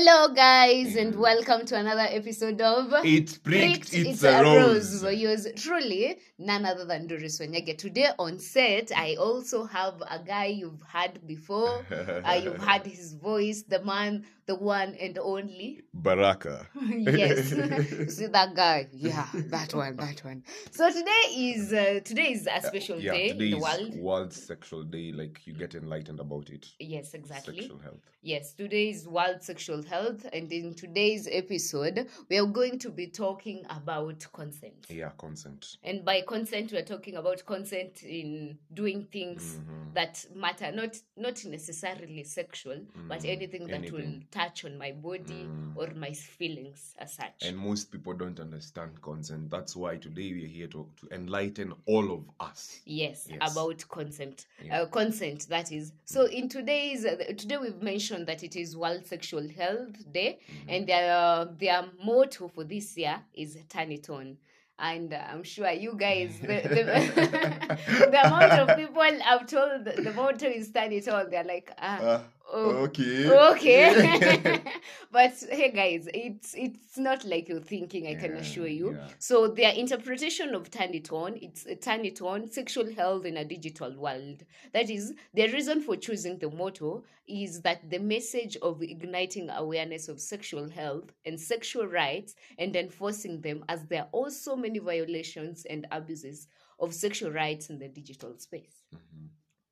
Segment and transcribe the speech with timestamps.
[0.00, 5.02] Hello, guys, and welcome to another episode of It's Pricked, it's, a rose.
[5.02, 7.76] For yours truly, none other than Doris Wanyage.
[7.78, 11.84] Today on set, I also have a guy you've had before.
[11.90, 15.80] uh, you've had his voice, the man, the one and only.
[15.92, 16.68] Baraka.
[16.88, 17.48] yes,
[18.14, 18.86] see that guy?
[18.92, 20.44] Yeah, that one, that one.
[20.70, 23.94] So today is uh, today is a special yeah, day today in the world.
[23.96, 25.10] World Sexual Day.
[25.10, 26.66] Like you get enlightened about it.
[26.78, 27.62] Yes, exactly.
[27.62, 28.00] Sexual health.
[28.22, 33.06] Yes, today is World Sexual Health, and in today's episode, we are going to be
[33.06, 34.86] talking about consent.
[34.90, 35.76] Yeah, consent.
[35.82, 39.94] And by consent, we're talking about consent in doing things Mhm.
[39.94, 45.44] that matter, not not necessarily sexual, but Mm, anything that will touch on my body
[45.46, 45.76] Mm.
[45.76, 47.42] or my feelings as such.
[47.42, 49.50] And most people don't understand consent.
[49.50, 52.80] That's why today we're here to, to enlighten all of us.
[52.84, 53.52] yes, Yes.
[53.52, 54.82] about consent Yeah.
[54.82, 59.06] uh, consent that is so in today's uh, today we've mentioned that it is world
[59.06, 59.77] sexual health
[60.12, 60.70] day Mm-hmm.
[60.70, 64.36] and their their motto for this year is turn it on
[64.78, 66.84] and uh, i'm sure you guys the, the,
[68.10, 71.70] the amount of people i've told the, the motto is turn it on they're like
[71.78, 72.20] ah, Uh,
[72.52, 73.28] okay.
[73.28, 74.62] okay
[75.12, 79.06] but hey guys it's it's not like you're thinking i can assure you yeah.
[79.18, 83.36] so their interpretation of turn it on it's uh, turn it on sexual health in
[83.36, 88.56] a digital world that is the reason for choosing the motto is that the message
[88.62, 94.08] of igniting awareness of sexual health and sexual rights and enforcing them as there are
[94.12, 96.48] also many violations and abuses
[96.80, 99.28] of sexual rights in the digital space Mhm.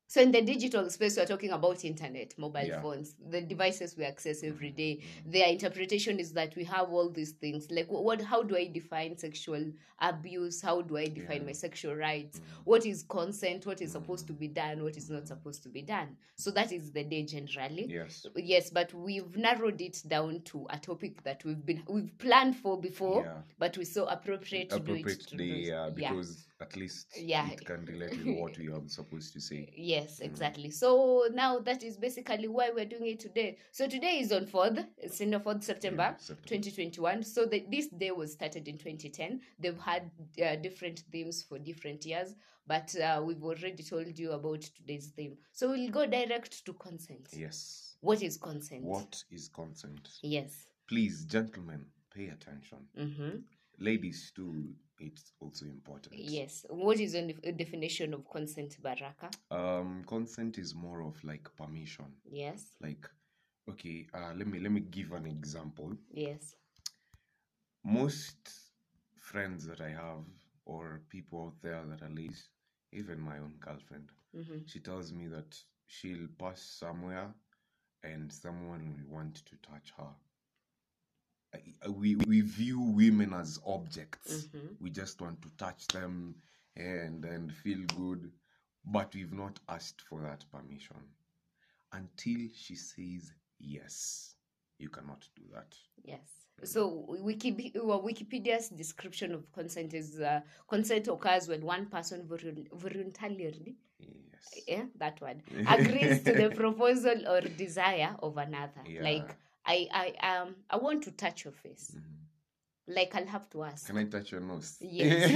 [0.07, 2.81] So in the digital space, we're talking about internet, mobile Yeah.
[2.81, 4.99] phones, the devices we access every day.
[5.27, 5.31] Mhm.
[5.33, 7.69] Their interpretation is that we have all these things.
[7.69, 8.21] Like, what?
[8.21, 10.61] How do I define sexual abuse?
[10.61, 11.47] How do I define Yeah.
[11.47, 12.39] my sexual rights?
[12.39, 12.43] Mhm.
[12.65, 13.65] What is consent?
[13.65, 14.83] What is supposed to be done?
[14.83, 16.15] What is not supposed to be done?
[16.35, 17.85] So that is the day generally.
[17.89, 18.25] Yes.
[18.35, 22.79] Yes, but we've narrowed it down to a topic that we've been we've planned for
[22.79, 23.41] before, Yeah.
[23.59, 27.49] but we saw appropriate to do it today, do- yeah, because at least Yeah.
[27.51, 29.71] it can relate with what we are supposed to say.
[29.77, 30.25] Yes, Mm.
[30.25, 30.71] exactly.
[30.71, 33.57] So now that is basically why we're doing it today.
[33.71, 36.03] So today is on 4th, it's in the 4th September.
[36.03, 36.47] Yeah, September.
[36.47, 40.09] 2021 so the, this day was started in 2010 they've had
[40.43, 42.33] uh, different themes for different years
[42.65, 47.27] but uh, we've already told you about today's theme so we'll go direct to consent
[47.33, 47.95] Yes.
[48.01, 50.09] what is consent What is consent?
[50.21, 51.85] yes Please, gentlemen,
[52.15, 52.77] pay attention.
[52.97, 53.39] mm-hmm.
[53.79, 56.15] Ladies, too, it's also important.
[56.15, 61.47] yes what is the def- definition of consent baraka Um, consent is more of like
[61.55, 62.05] permission.
[62.31, 63.07] yes Like,
[63.69, 65.91] okay, uh, let me let me give an example.
[66.11, 66.55] yes
[67.83, 68.49] Most
[69.15, 70.25] friends that I have,
[70.65, 72.49] or people out there that are ladies,
[72.91, 74.59] even my own girlfriend, mm-hmm.
[74.65, 77.33] she tells me that she'll pass somewhere,
[78.03, 80.11] and someone will want to touch her.
[81.85, 84.33] I- We we view women as objects.
[84.45, 84.67] Mm-hmm.
[84.79, 86.35] we just want to touch them
[86.75, 88.31] and and feel good
[88.85, 90.97] but we've not asked for that permission
[91.93, 94.35] until she says yes
[94.79, 96.47] you cannot do that Yes.
[96.63, 104.63] So well, Wikipedia's description of consent is uh, consent occurs when one person voluntarily, yes
[104.67, 108.81] yeah, that word, agrees to the proposal or desire of another.
[108.87, 109.03] Yeah.
[109.03, 109.35] Like
[109.67, 109.87] I,
[110.21, 111.91] I, um, I want to touch your face.
[111.95, 112.01] Mhm.
[112.89, 113.85] Like I'll have to ask.
[113.87, 115.29] can i touch your nose Yes,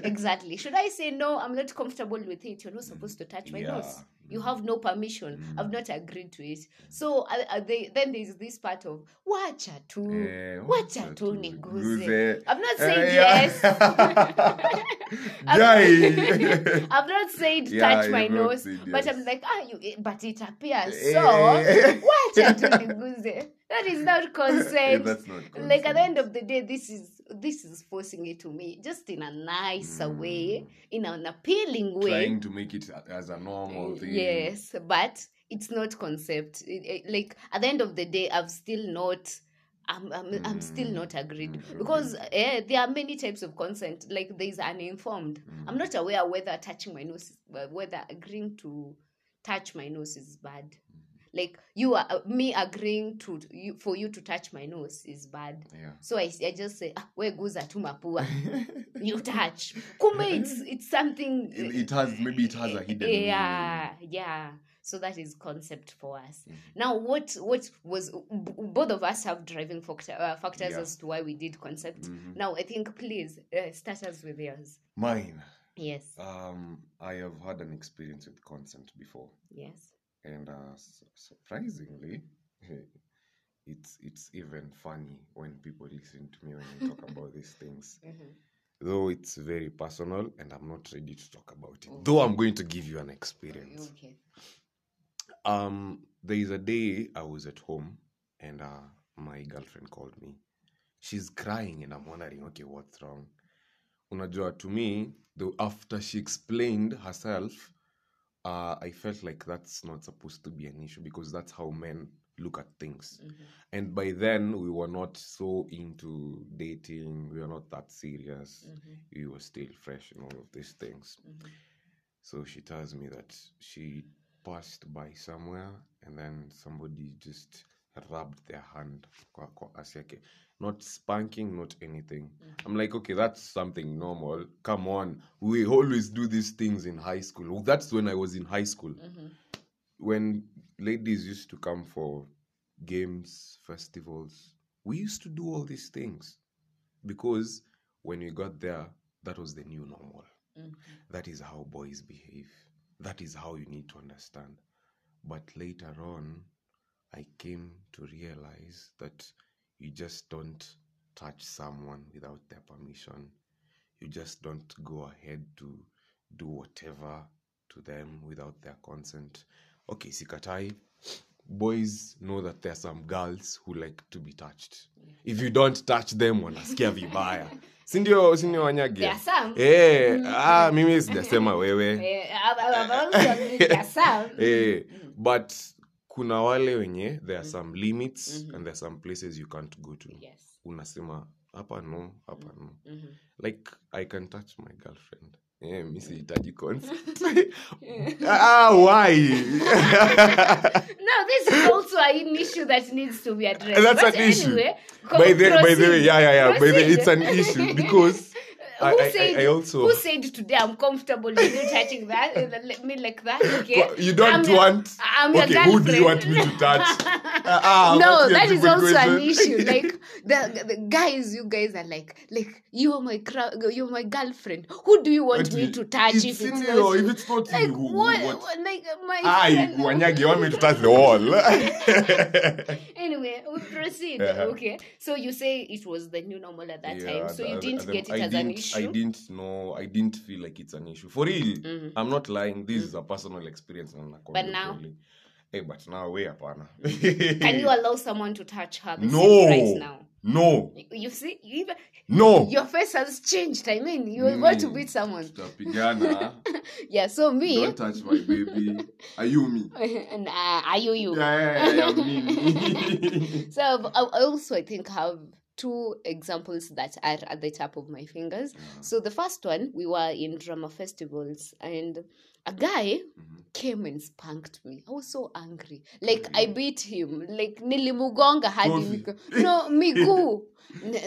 [0.12, 0.56] exactly.
[0.56, 1.38] Should I say no?
[1.38, 2.64] I'm not comfortable with it.
[2.64, 3.72] You're not supposed to touch my Yeah.
[3.74, 4.04] nose.
[4.28, 5.38] You have no permission.
[5.38, 5.60] Mm.
[5.60, 6.60] I've not agreed to it.
[6.88, 10.02] So uh, they, then there's this part of wacha tu.
[10.04, 12.42] Eh, Wacha tu niguze.
[12.46, 13.40] I've not Eh, said yeah.
[13.42, 13.60] yes.
[15.44, 16.86] Guy.
[16.90, 18.78] I've not said Yeah, touch my nose, yes.
[18.90, 19.06] but.
[19.08, 21.12] I'm like, ah, you, but it appears Eh.
[21.12, 21.20] so.
[21.22, 23.48] Wacha tu niguze.
[23.68, 25.04] That is not consent.
[25.04, 25.04] consent.
[25.04, 28.38] that's not like at the end of the day, this is this is forcing it
[28.40, 30.66] to me, just in a nicer way, Mm.
[30.92, 32.10] in an appealing way.
[32.10, 36.62] trying to make it as a normal thing Yes, but it's not concept.
[36.66, 39.34] It- it- like at the end of the day, I've still not.
[39.88, 42.28] I'm, I'm, I'm still Mm, not agreed mm, because okay.
[42.32, 44.06] eh, there are many types of consent.
[44.10, 45.40] Like there's uninformed.
[45.68, 45.78] I'm Mm.
[45.78, 48.96] not aware whether touching my nose, whether agreeing to
[49.44, 50.70] touch my nose is bad.
[50.70, 51.00] Mm.
[51.36, 55.26] Like you are uh, me agreeing to you for you to touch my nose is
[55.26, 55.64] bad.
[55.74, 58.26] yeah So I, I just say, ah, we guza tu mapua.
[59.00, 59.74] you touch.
[60.00, 61.52] Kumbe it's it's something.
[61.54, 63.24] it, it has maybe it has a hidden meaning.
[63.26, 64.50] Yeah, yeah.
[64.82, 66.44] So that is concept for us.
[66.48, 66.54] Mhm.
[66.76, 70.80] Now, what what was b- both of us have driving factor, uh, factors Yeah.
[70.80, 72.02] as to why we did concept.
[72.02, 72.36] Mhm.
[72.36, 74.78] Now, I think please uh, start us with yours.
[74.94, 75.42] Mine.
[75.76, 76.04] Yes.
[76.18, 79.92] Um, I have had an experience with consent before, Yes.
[80.26, 80.74] And uh,
[81.14, 82.22] surprisingly,
[83.66, 88.00] it's it's even funny when people listen to me when I talk about these things.
[88.04, 88.34] Mhm.
[88.80, 92.04] Though it's very personal and I'm not ready to talk about it.
[92.04, 93.90] Though I'm going to give you an experience.
[93.92, 94.16] Okay.
[95.44, 97.98] Um, there is a day I was at home
[98.40, 98.84] and uh,
[99.16, 100.34] my girlfriend called me.
[101.00, 103.26] She's crying and I'm wondering, okay, what's wrong?
[104.12, 107.72] Unajua, to me, though after she explained herself,
[108.46, 112.08] uh, I felt like that's not supposed to be an issue because that's how men
[112.38, 113.20] look at things.
[113.24, 113.46] Mhm.
[113.72, 118.68] And by then, we were not so into dating, we were not that serious.
[118.68, 118.98] Mhm.
[119.14, 121.18] We were still fresh and all of these things.
[121.26, 121.50] Mhm.
[122.22, 124.04] So she tells me that she
[124.44, 125.72] passed by somewhere
[126.02, 127.64] and then somebody just
[128.10, 129.06] rubbed their hand.
[130.60, 131.20] Kwa- kwa asiake.
[131.20, 132.30] Not spanking, not anything.
[132.66, 134.46] I'm like, okay, that's something normal.
[134.62, 135.22] Come on.
[135.40, 137.52] We always do these things in high school.
[137.52, 138.94] Well, That's when I was in high school.
[138.94, 139.30] Mhm.
[139.98, 140.48] When
[140.78, 142.26] ladies used to come for
[142.84, 144.54] games, festivals,
[144.84, 146.38] we used to do all these things.
[147.04, 147.62] Because
[148.02, 148.90] when we got there,
[149.22, 150.24] that was the new normal
[150.56, 150.74] Mhm.
[151.10, 152.50] that is how boys behave.
[153.00, 154.62] That is how you need to understand.
[155.24, 156.44] But later on,
[157.14, 159.32] I came to realize that
[159.78, 160.64] you just don't
[161.14, 163.28] touch someone without their permission.
[164.00, 165.78] You just don't go ahead to
[166.36, 167.22] do whatever
[167.70, 169.44] to them without their consent.
[169.90, 170.72] Okay, sikatai.
[171.48, 174.88] Boys know that there are some girls who like to be touched.
[175.24, 177.46] If you don't touch them, wanasikia vibaya.
[177.86, 178.98] Sindio, sindio wanyage?
[178.98, 179.54] There are some.
[179.56, 184.30] Eh, ah, mimi sijasema wewe Eh, agreed there are some.
[184.38, 185.12] eh, Mm.
[185.16, 185.54] but
[186.16, 187.52] kuna wale wenye there are Mm.
[187.52, 188.54] some limits Mhm.
[188.54, 190.60] and there are some places you can't go to Yes.
[190.64, 193.02] unasema hapa no hapa no Mhm.
[193.42, 196.54] like i can touch my girlfriend Yeah, mi sihitaji
[198.28, 199.16] ah, why
[201.06, 203.82] No, this is also an issue that needs to be addressed.
[203.82, 204.56] That's but an issue.
[205.18, 208.35] by the by the way yeah yeah yeah by the it's an issue because
[208.80, 212.36] I, who I, said, I, also who said today I'm comfortable with you touching that
[212.36, 213.40] uh, me like that?
[213.60, 216.50] Okay, you don't I'm your- want I'm your okay who do you want me to
[216.58, 216.86] touch
[217.48, 219.64] Ah, ah, no, that is also an issue.
[219.72, 223.20] Like the, the guys, you guys are like, like you're my
[223.70, 224.66] you're my girlfriend.
[224.84, 226.94] Who do you want But me you- to touch it's if it's not you?
[226.94, 228.40] if it's not Like you, who- what, what?
[228.40, 229.74] what- Like my Aye.
[229.78, 231.20] Wanyagi, you want me to touch the wall?
[232.96, 234.20] Anyway, we proceed.
[234.22, 234.42] Uh-huh.
[234.52, 237.50] Okay, so you say it was the new normal at that Yeah, time, so the-
[237.50, 238.88] you didn't the- get it I as an didn't- issue.
[238.88, 239.74] I didn't know.
[239.74, 241.08] I didn't feel like it's an issue.
[241.08, 241.92] For real, Mhm.
[241.96, 242.66] I'm not lying.
[242.66, 243.94] This is a personal experience.
[243.94, 244.78] and nakwambia But now?
[245.52, 246.66] Hey, but now way hapana.
[247.40, 249.46] Can you allow someone to touch her No.
[249.46, 250.00] right now?
[250.22, 251.76] No, You- You see, you even
[252.08, 252.48] no.
[252.48, 253.68] your face has changed.
[253.68, 255.24] I mean, you were going to Mimi, beat someone.
[256.90, 258.86] Yeah, so me Don't touch my baby.
[259.16, 259.70] Are you me?
[260.10, 260.32] and uh,
[260.66, 261.16] are you you?
[261.16, 263.50] Yeah, yeah, yeah, yeah, me.
[263.50, 265.20] So I I also I think have
[265.56, 268.54] two examples that are at the top of my fingers.
[268.80, 271.98] So the first one, we were in drama festivals and
[272.46, 273.44] a guy Mhm.
[273.52, 274.84] came and spanked me.
[274.88, 275.82] I was so angry.
[276.00, 277.26] Like I beat him.
[277.28, 279.04] Like nilimugonga hadi
[279.34, 280.42] no miguu.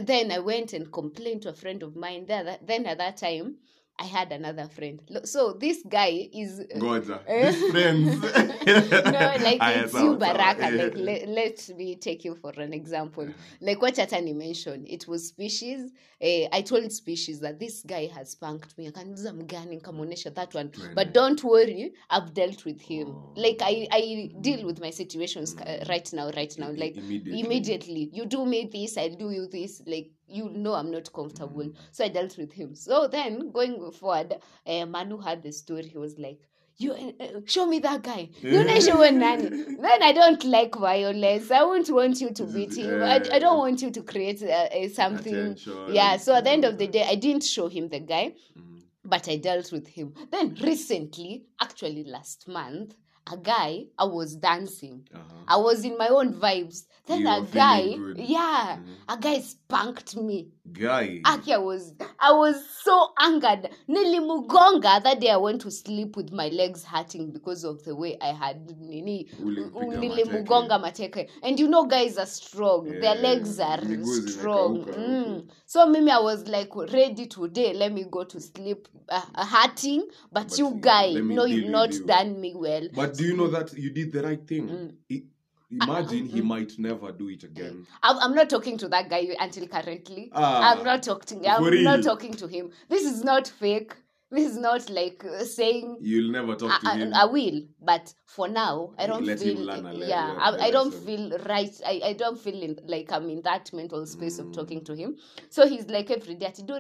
[0.02, 2.26] Then I went and complained to a friend of mine.
[2.26, 3.58] There, that, then at that time,
[4.00, 5.02] I had another friend.
[5.26, 7.20] So this guy is Ngoja.
[7.28, 7.52] Eh?
[7.52, 8.22] These friends.
[9.06, 10.16] no, like Aya, it's you.
[10.16, 10.66] Baraka.
[10.66, 10.70] Eh.
[10.70, 13.28] Like let, let me take you for an example.
[13.60, 15.92] Like what Chatani mentioned, it was species.
[16.22, 18.88] Uh, I told species that this guy has spanked me.
[18.88, 20.72] I Akaniuliza mgani, nikamuonesha that one.
[20.96, 23.10] But don't worry, I've dealt with him.
[23.10, 23.34] Oh.
[23.36, 26.72] Like I, I deal with my situations uh, right now, right now.
[26.72, 27.40] Like immediately.
[27.40, 31.64] immediately you do me this i do you this like you know i'm not comfortable.
[31.64, 31.76] Mm.
[31.92, 32.76] so i dealt with him.
[32.76, 35.88] So then going forward uh, manu had the story.
[35.88, 36.40] He was like
[36.78, 38.30] you uh, show me that guy.
[38.42, 39.50] You know show nani
[39.86, 41.52] then i don't like violence.
[41.52, 43.04] I won't want you to beat him.
[43.04, 45.36] I, I don't want you to create uh, something.
[45.36, 45.94] Attention.
[45.94, 48.82] yeah so at the end of the day i didn't show him the guy Mhm.
[49.04, 50.14] but I dealt with him.
[50.32, 52.96] Then recently, actually last month,
[53.32, 55.08] a guy I was dancing.
[55.14, 55.24] Uh-huh.
[55.48, 56.86] I was in my own vibes.
[57.06, 57.82] Then You a guy,
[58.18, 58.96] yeah, Mhm.
[59.08, 60.50] a guy spanked me.
[60.74, 61.22] Guy.
[61.26, 63.70] Aki, I was, I was so angered.
[63.90, 65.04] Nilimugonga.
[65.04, 68.28] That day I went to sleep with my legs hurting because of the way I
[68.34, 69.28] had nini.
[69.42, 71.30] Ulimpiga Nilimugonga mateke.
[71.44, 72.86] And you know, guys are strong.
[72.88, 74.84] Their Yeah, legs are miguu strong.
[74.86, 75.48] zimekauka Mm.
[75.66, 77.74] So mimi, I was like ready today.
[77.74, 80.08] Let me go to sleep, uh, uh, hurting.
[80.32, 82.06] But, But you you- guy, let me no, deal you've with not you.
[82.06, 82.88] done me well.
[82.94, 84.68] But do you know that you did the right thing?
[84.68, 84.94] Mm.
[85.12, 85.24] I-
[85.72, 86.46] imagine he mm.
[86.46, 87.86] might never do it again.
[88.04, 90.32] I'm, I'm not talking to that guy until currently.
[90.34, 91.48] Ah, I'm not talking.
[91.48, 92.72] I'm not talking to him.
[92.90, 93.94] This is not fake.
[94.32, 97.14] This is not like uh, saying You'll never talk I, to him.
[97.16, 99.66] I, I will, but for now, I don't let him feel.
[99.66, 101.72] learn a yeah, I, I don't feel right.
[101.84, 104.54] I, I don't feel in, like I'm in that mental space of Mm.
[104.54, 105.18] talking to him.
[105.50, 106.80] So he's like every day, "Ati, do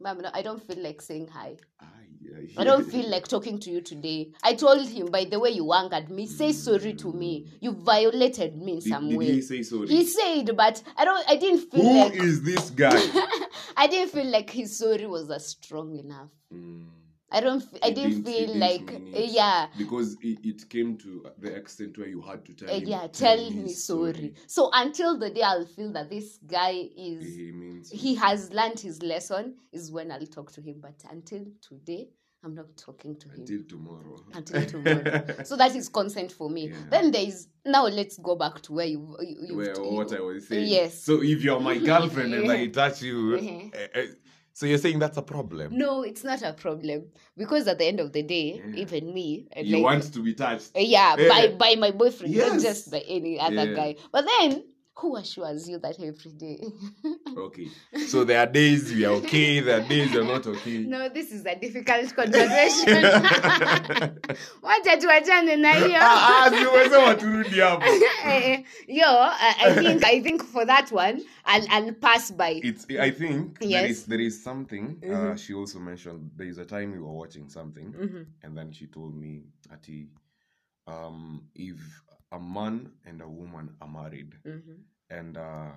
[0.00, 1.56] no, I don't feel like saying hi.
[1.80, 1.86] Ay.
[2.56, 4.30] I don't feel like talking to you today.
[4.42, 6.26] I told him, by the way, you angered me.
[6.26, 7.46] Say sorry to me.
[7.60, 9.26] You violated me in Did, some did way.
[9.32, 9.88] he say sorry?
[9.88, 11.28] He said, but I don't.
[11.28, 12.14] I didn't feel Who like.
[12.14, 12.96] is this guy?
[13.76, 16.30] I didn't feel like his sorry was as strong enough.
[16.52, 16.86] Mm.
[17.34, 17.62] I don't.
[17.62, 18.92] f- I didn't didn't- feel like.
[18.94, 19.30] uh, it.
[19.30, 19.66] yeah.
[19.76, 22.88] Because it, it came to the extent where you had to tell Uh, him.
[22.88, 24.34] yeah, tell me sorry.
[24.46, 28.78] So until the day I'll feel that this guy is He means he has learned
[28.80, 30.76] his lesson is when I'll talk to him.
[30.80, 32.08] But until today,
[32.44, 34.16] I'm not talking to him until tomorrow.
[34.34, 35.24] until tomorrow.
[35.44, 36.68] so that is consent for me.
[36.68, 36.76] Yeah.
[36.90, 37.86] Then there is now.
[37.86, 40.68] Let's go back to where you you, you, Where, you- what I was saying.
[40.68, 41.02] Yes.
[41.02, 44.14] So if you're my girlfriend and I touch you, Mhm.
[44.54, 45.76] So you're saying that's a problem.
[45.76, 47.04] No, it's not a problem
[47.36, 48.80] because at the end of the day, Yeah.
[48.82, 50.70] even me, you like, want to be touched.
[50.74, 51.28] Yeah, Yeah.
[51.28, 53.74] by by my boyfriend, not just by any other Yeah.
[53.74, 53.96] guy.
[54.12, 54.64] But then,
[54.96, 56.58] who assures you that every day?
[57.36, 57.68] Okay.
[58.06, 60.78] So there are days we are okay, there are days you're not okay.
[60.78, 62.94] no, this is a difficult conversation.
[64.62, 65.98] Wacha tuachane na hiyo.
[66.00, 67.86] Ah, ah, si umesema turudi hapo.
[68.26, 72.60] Eh, Yo, I, think I think for that one, I'll I'll pass by.
[72.62, 73.90] It's I think there Yes.
[73.90, 75.38] is there is something uh, Mhm.
[75.38, 78.86] she also mentioned there is a time we were watching something Mhm, and then she
[78.86, 80.08] told me Ati
[80.86, 81.76] um if
[82.34, 84.78] a man and a woman are married mhm,
[85.10, 85.72] and uh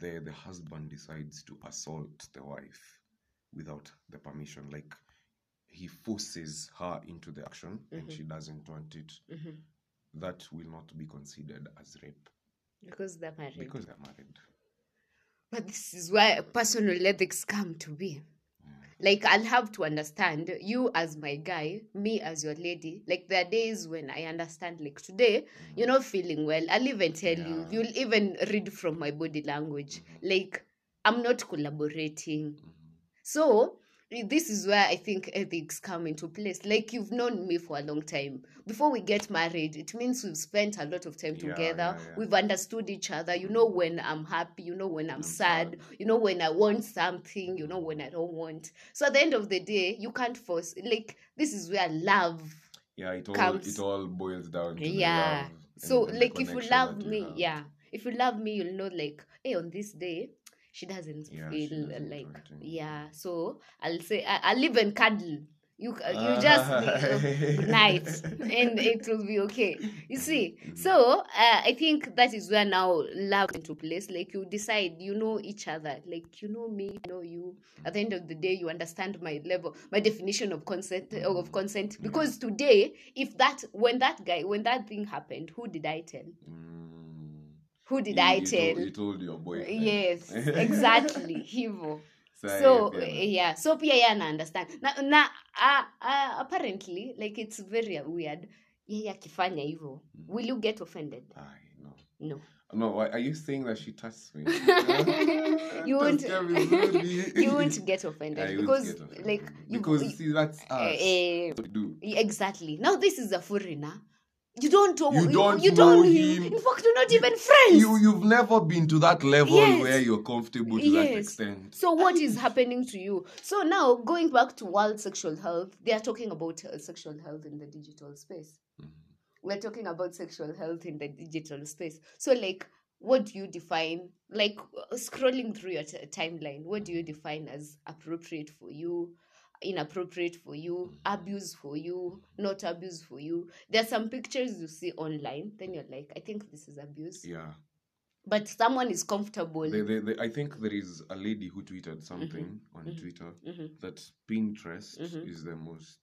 [0.00, 2.82] the the husband decides to assault the wife
[3.54, 4.94] without the permission like
[5.66, 8.10] he forces her into the action and Mhm.
[8.16, 9.56] she doesn't want it mhm.
[10.14, 12.28] that will not be considered as rape
[12.84, 13.58] Because they're married.
[13.58, 14.38] because they're married
[15.50, 18.20] but this is where personal ethics come to be.
[19.00, 23.02] Like i'll have to understand you as my guy me as your lady.
[23.06, 26.64] Like there are days when i understand like today you're not feeling well.
[26.70, 27.58] I'll even tell you.
[27.60, 27.66] Yeah.
[27.70, 30.02] you'll even read from my body language.
[30.22, 30.64] Like
[31.04, 32.52] i'm not collaborating.
[32.52, 32.70] Mhm.
[33.22, 33.78] so
[34.10, 37.82] this is where i think ethics come into place like you've known me for a
[37.82, 41.54] long time before we get married it means we've spent a lot of time Yeah,
[41.54, 42.14] together yeah, yeah.
[42.16, 45.76] we've understood each other you know when i'm happy you know when i'm, I'm sad.
[45.88, 45.98] sad.
[45.98, 49.20] you know when i want something you know when i don't want so at the
[49.20, 52.42] end of the day you can't force like this is where love
[52.96, 56.48] yeah it all comes- it all boils down to yeah and- so and like if
[56.52, 57.36] you love you me have.
[57.36, 57.62] yeah
[57.92, 60.28] if you love me you'll know like hey on this day
[60.78, 65.38] she doesn't Yeah, she feel doesn't like yeah so i'll say I, i'll even cuddle.
[65.80, 67.18] You c- you just uh,
[67.78, 68.08] night
[68.40, 69.72] and it will be okay.
[70.08, 70.76] You see Mhm.
[70.84, 70.92] so
[71.44, 74.10] uh, i think that is where now love into place.
[74.10, 75.94] Like you decide you know each other.
[76.14, 77.56] Like you know me I know you.
[77.84, 81.52] At the end of the day you understand my level my definition of consent of
[81.52, 81.98] consent.
[82.02, 86.28] Because today if that when that guy when that thing happened who did i tell?
[86.50, 86.97] Mm.
[87.88, 90.32] Who did he, i tell you told your boy yes
[90.64, 92.00] exactly hivo
[92.34, 95.24] so na- yeah so pia ye ana understand na, na
[95.56, 98.48] uh, uh, apparently like it's very weird
[98.88, 100.34] yeye akifanya hivyo Mhm.
[100.34, 101.92] will you get offended I, no.
[102.20, 102.40] no
[102.72, 104.44] No, are you saying that she touched me?
[105.86, 106.22] You won't-
[107.36, 109.26] you won't get offended yeah, because get offended.
[109.26, 110.70] like you, because you- see that's us.
[110.70, 111.96] Uh, uh, do.
[112.02, 113.92] exactly now this is a foreigner
[114.62, 116.42] you don't know You don't you know don't him.
[116.44, 119.82] in fact you're not even friends You you've never been to that level Yes.
[119.82, 121.24] where you're comfortable to that Yes.
[121.24, 121.74] extent.
[121.74, 123.24] So what is happening to you?
[123.42, 127.44] So now going back to world sexual health, they are talking about uh, sexual health
[127.46, 128.58] in the digital space.
[128.80, 128.88] Mhm.
[129.42, 132.00] We're talking about sexual health in the digital space.
[132.18, 132.66] So like
[133.00, 137.46] what do you define like uh, scrolling through your t- timeline what do you define
[137.46, 139.14] as appropriate for you
[139.62, 144.68] inappropriate for you abuse for you not abuse for you there are some pictures you
[144.68, 147.52] see online then you're like i think this is abuse Yeah.
[148.26, 152.02] but someone is comfortable They, they, they, I think there is a lady who tweeted
[152.04, 152.96] something on mhm.
[153.00, 153.80] Twitter Mhm.
[153.80, 155.98] that Pinterest is the most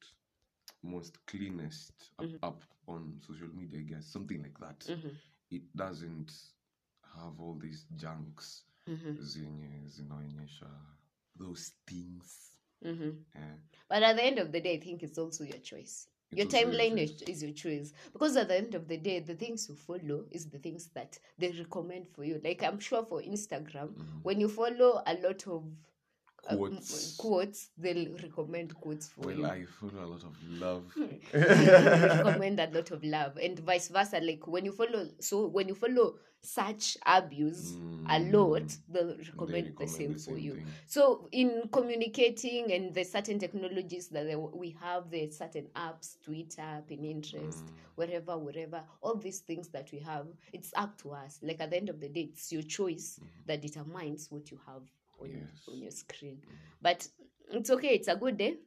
[0.84, 4.06] most cleanest up- up on social media, I guess.
[4.06, 4.88] Something like that.
[5.52, 6.32] It doesn't
[7.16, 9.18] have all these junks Mhm.
[9.20, 10.70] zenye zinaonyesha
[11.40, 12.55] those things.
[12.84, 13.26] Mhm.
[13.36, 13.40] Eh,
[13.90, 16.08] But at the end of the day, I think it's also your choice.
[16.32, 16.98] your also your timeline
[17.30, 17.94] is, your choice.
[18.12, 21.18] Because at the end of the day, the things you follow is the things that
[21.38, 22.42] they recommend for you.
[22.44, 24.24] Like I'm sure for Instagram, Mhm.
[24.24, 25.95] when you follow a lot of uh,
[26.48, 27.12] Uh, mm, quotes.
[27.14, 30.84] Mm, quotes they'll recommend quotes for Well, you I follow a lot of love.
[30.94, 31.06] Hmm.
[31.34, 35.76] recommend a lot of love and vice versa like when you follow so when you
[35.76, 38.06] follow such abuse hmm.
[38.10, 38.78] a lot Mm.
[38.90, 40.68] they'll They recommend the same the for you thing.
[40.86, 46.84] so in communicating and the certain technologies that they- we have the certain apps twitter
[46.88, 47.70] pinterest Mm.
[47.96, 51.78] wherever wherever all these things that we have it's up to us like at the
[51.78, 53.30] end of the day it's your choice mm-hmm.
[53.48, 54.84] that determines what you have
[55.20, 55.40] on, Mm-hmm.
[55.42, 55.68] Yes.
[55.68, 56.42] on your screen
[56.82, 57.08] but
[57.52, 58.58] it's okay it's a good day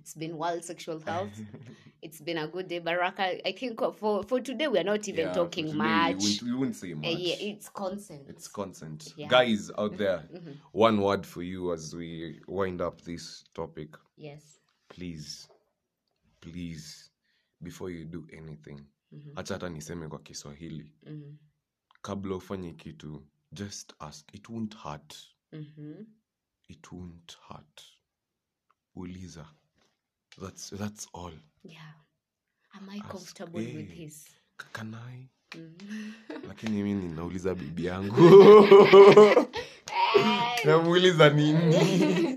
[0.00, 1.40] it's been world sexual health
[2.02, 5.26] it's been a good day baraka i think for for today we are not even
[5.26, 9.12] Yeah, talking much We wouldn't, we wouldn't say Uh, yeah it's consent It's consent.
[9.16, 9.28] Yeah.
[9.28, 10.56] Guys out there, Mhm.
[10.72, 13.96] one word for you as we wind up this topic.
[14.16, 15.48] yes Please,
[16.40, 17.10] please,
[17.62, 18.80] before you do anything,
[19.12, 19.32] Mhm.
[19.36, 21.36] acha hata niseme kwa Kiswahili, Mhm.
[22.02, 24.34] kabla ufanye kitu, just ask.
[24.34, 25.14] It won't hurt.
[25.54, 26.06] Mhm.
[26.68, 27.82] It won't hurt.
[28.96, 29.46] Uliza.
[30.40, 31.32] That's that's all.
[31.62, 31.94] yeah
[32.76, 33.96] am i Ask, comfortable with eh.
[33.96, 34.26] this
[34.72, 35.28] Can I?
[35.56, 36.12] Mhm.
[36.48, 38.16] Lakini mimi ninauliza bibi yangu.
[40.64, 41.76] Namuuliza nini?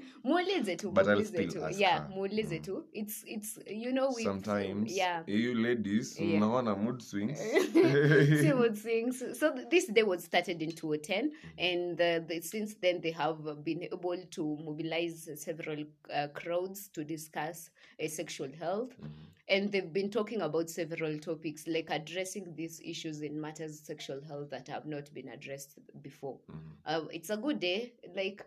[0.28, 2.10] muulize tu But I'll still tu ask yeah her.
[2.16, 3.52] muulize tu it's it's
[3.84, 6.40] you know with Sometimes yeah you ladies Yeah.
[6.40, 7.38] mnaona mood swings.
[8.42, 9.24] See what things.
[9.40, 11.60] So this day was started in 2010, Mm-hmm.
[11.70, 17.04] and uh, the, since then they have been able to mobilize several uh, crowds to
[17.04, 17.70] discuss
[18.04, 19.10] uh, sexual health, Mhm.
[19.50, 24.50] and they've been talking about several topics like addressing these issues in matters sexual health
[24.50, 26.38] that have not been addressed before.
[26.50, 26.58] Mhm.
[26.86, 28.44] Uh, it's a good day, like.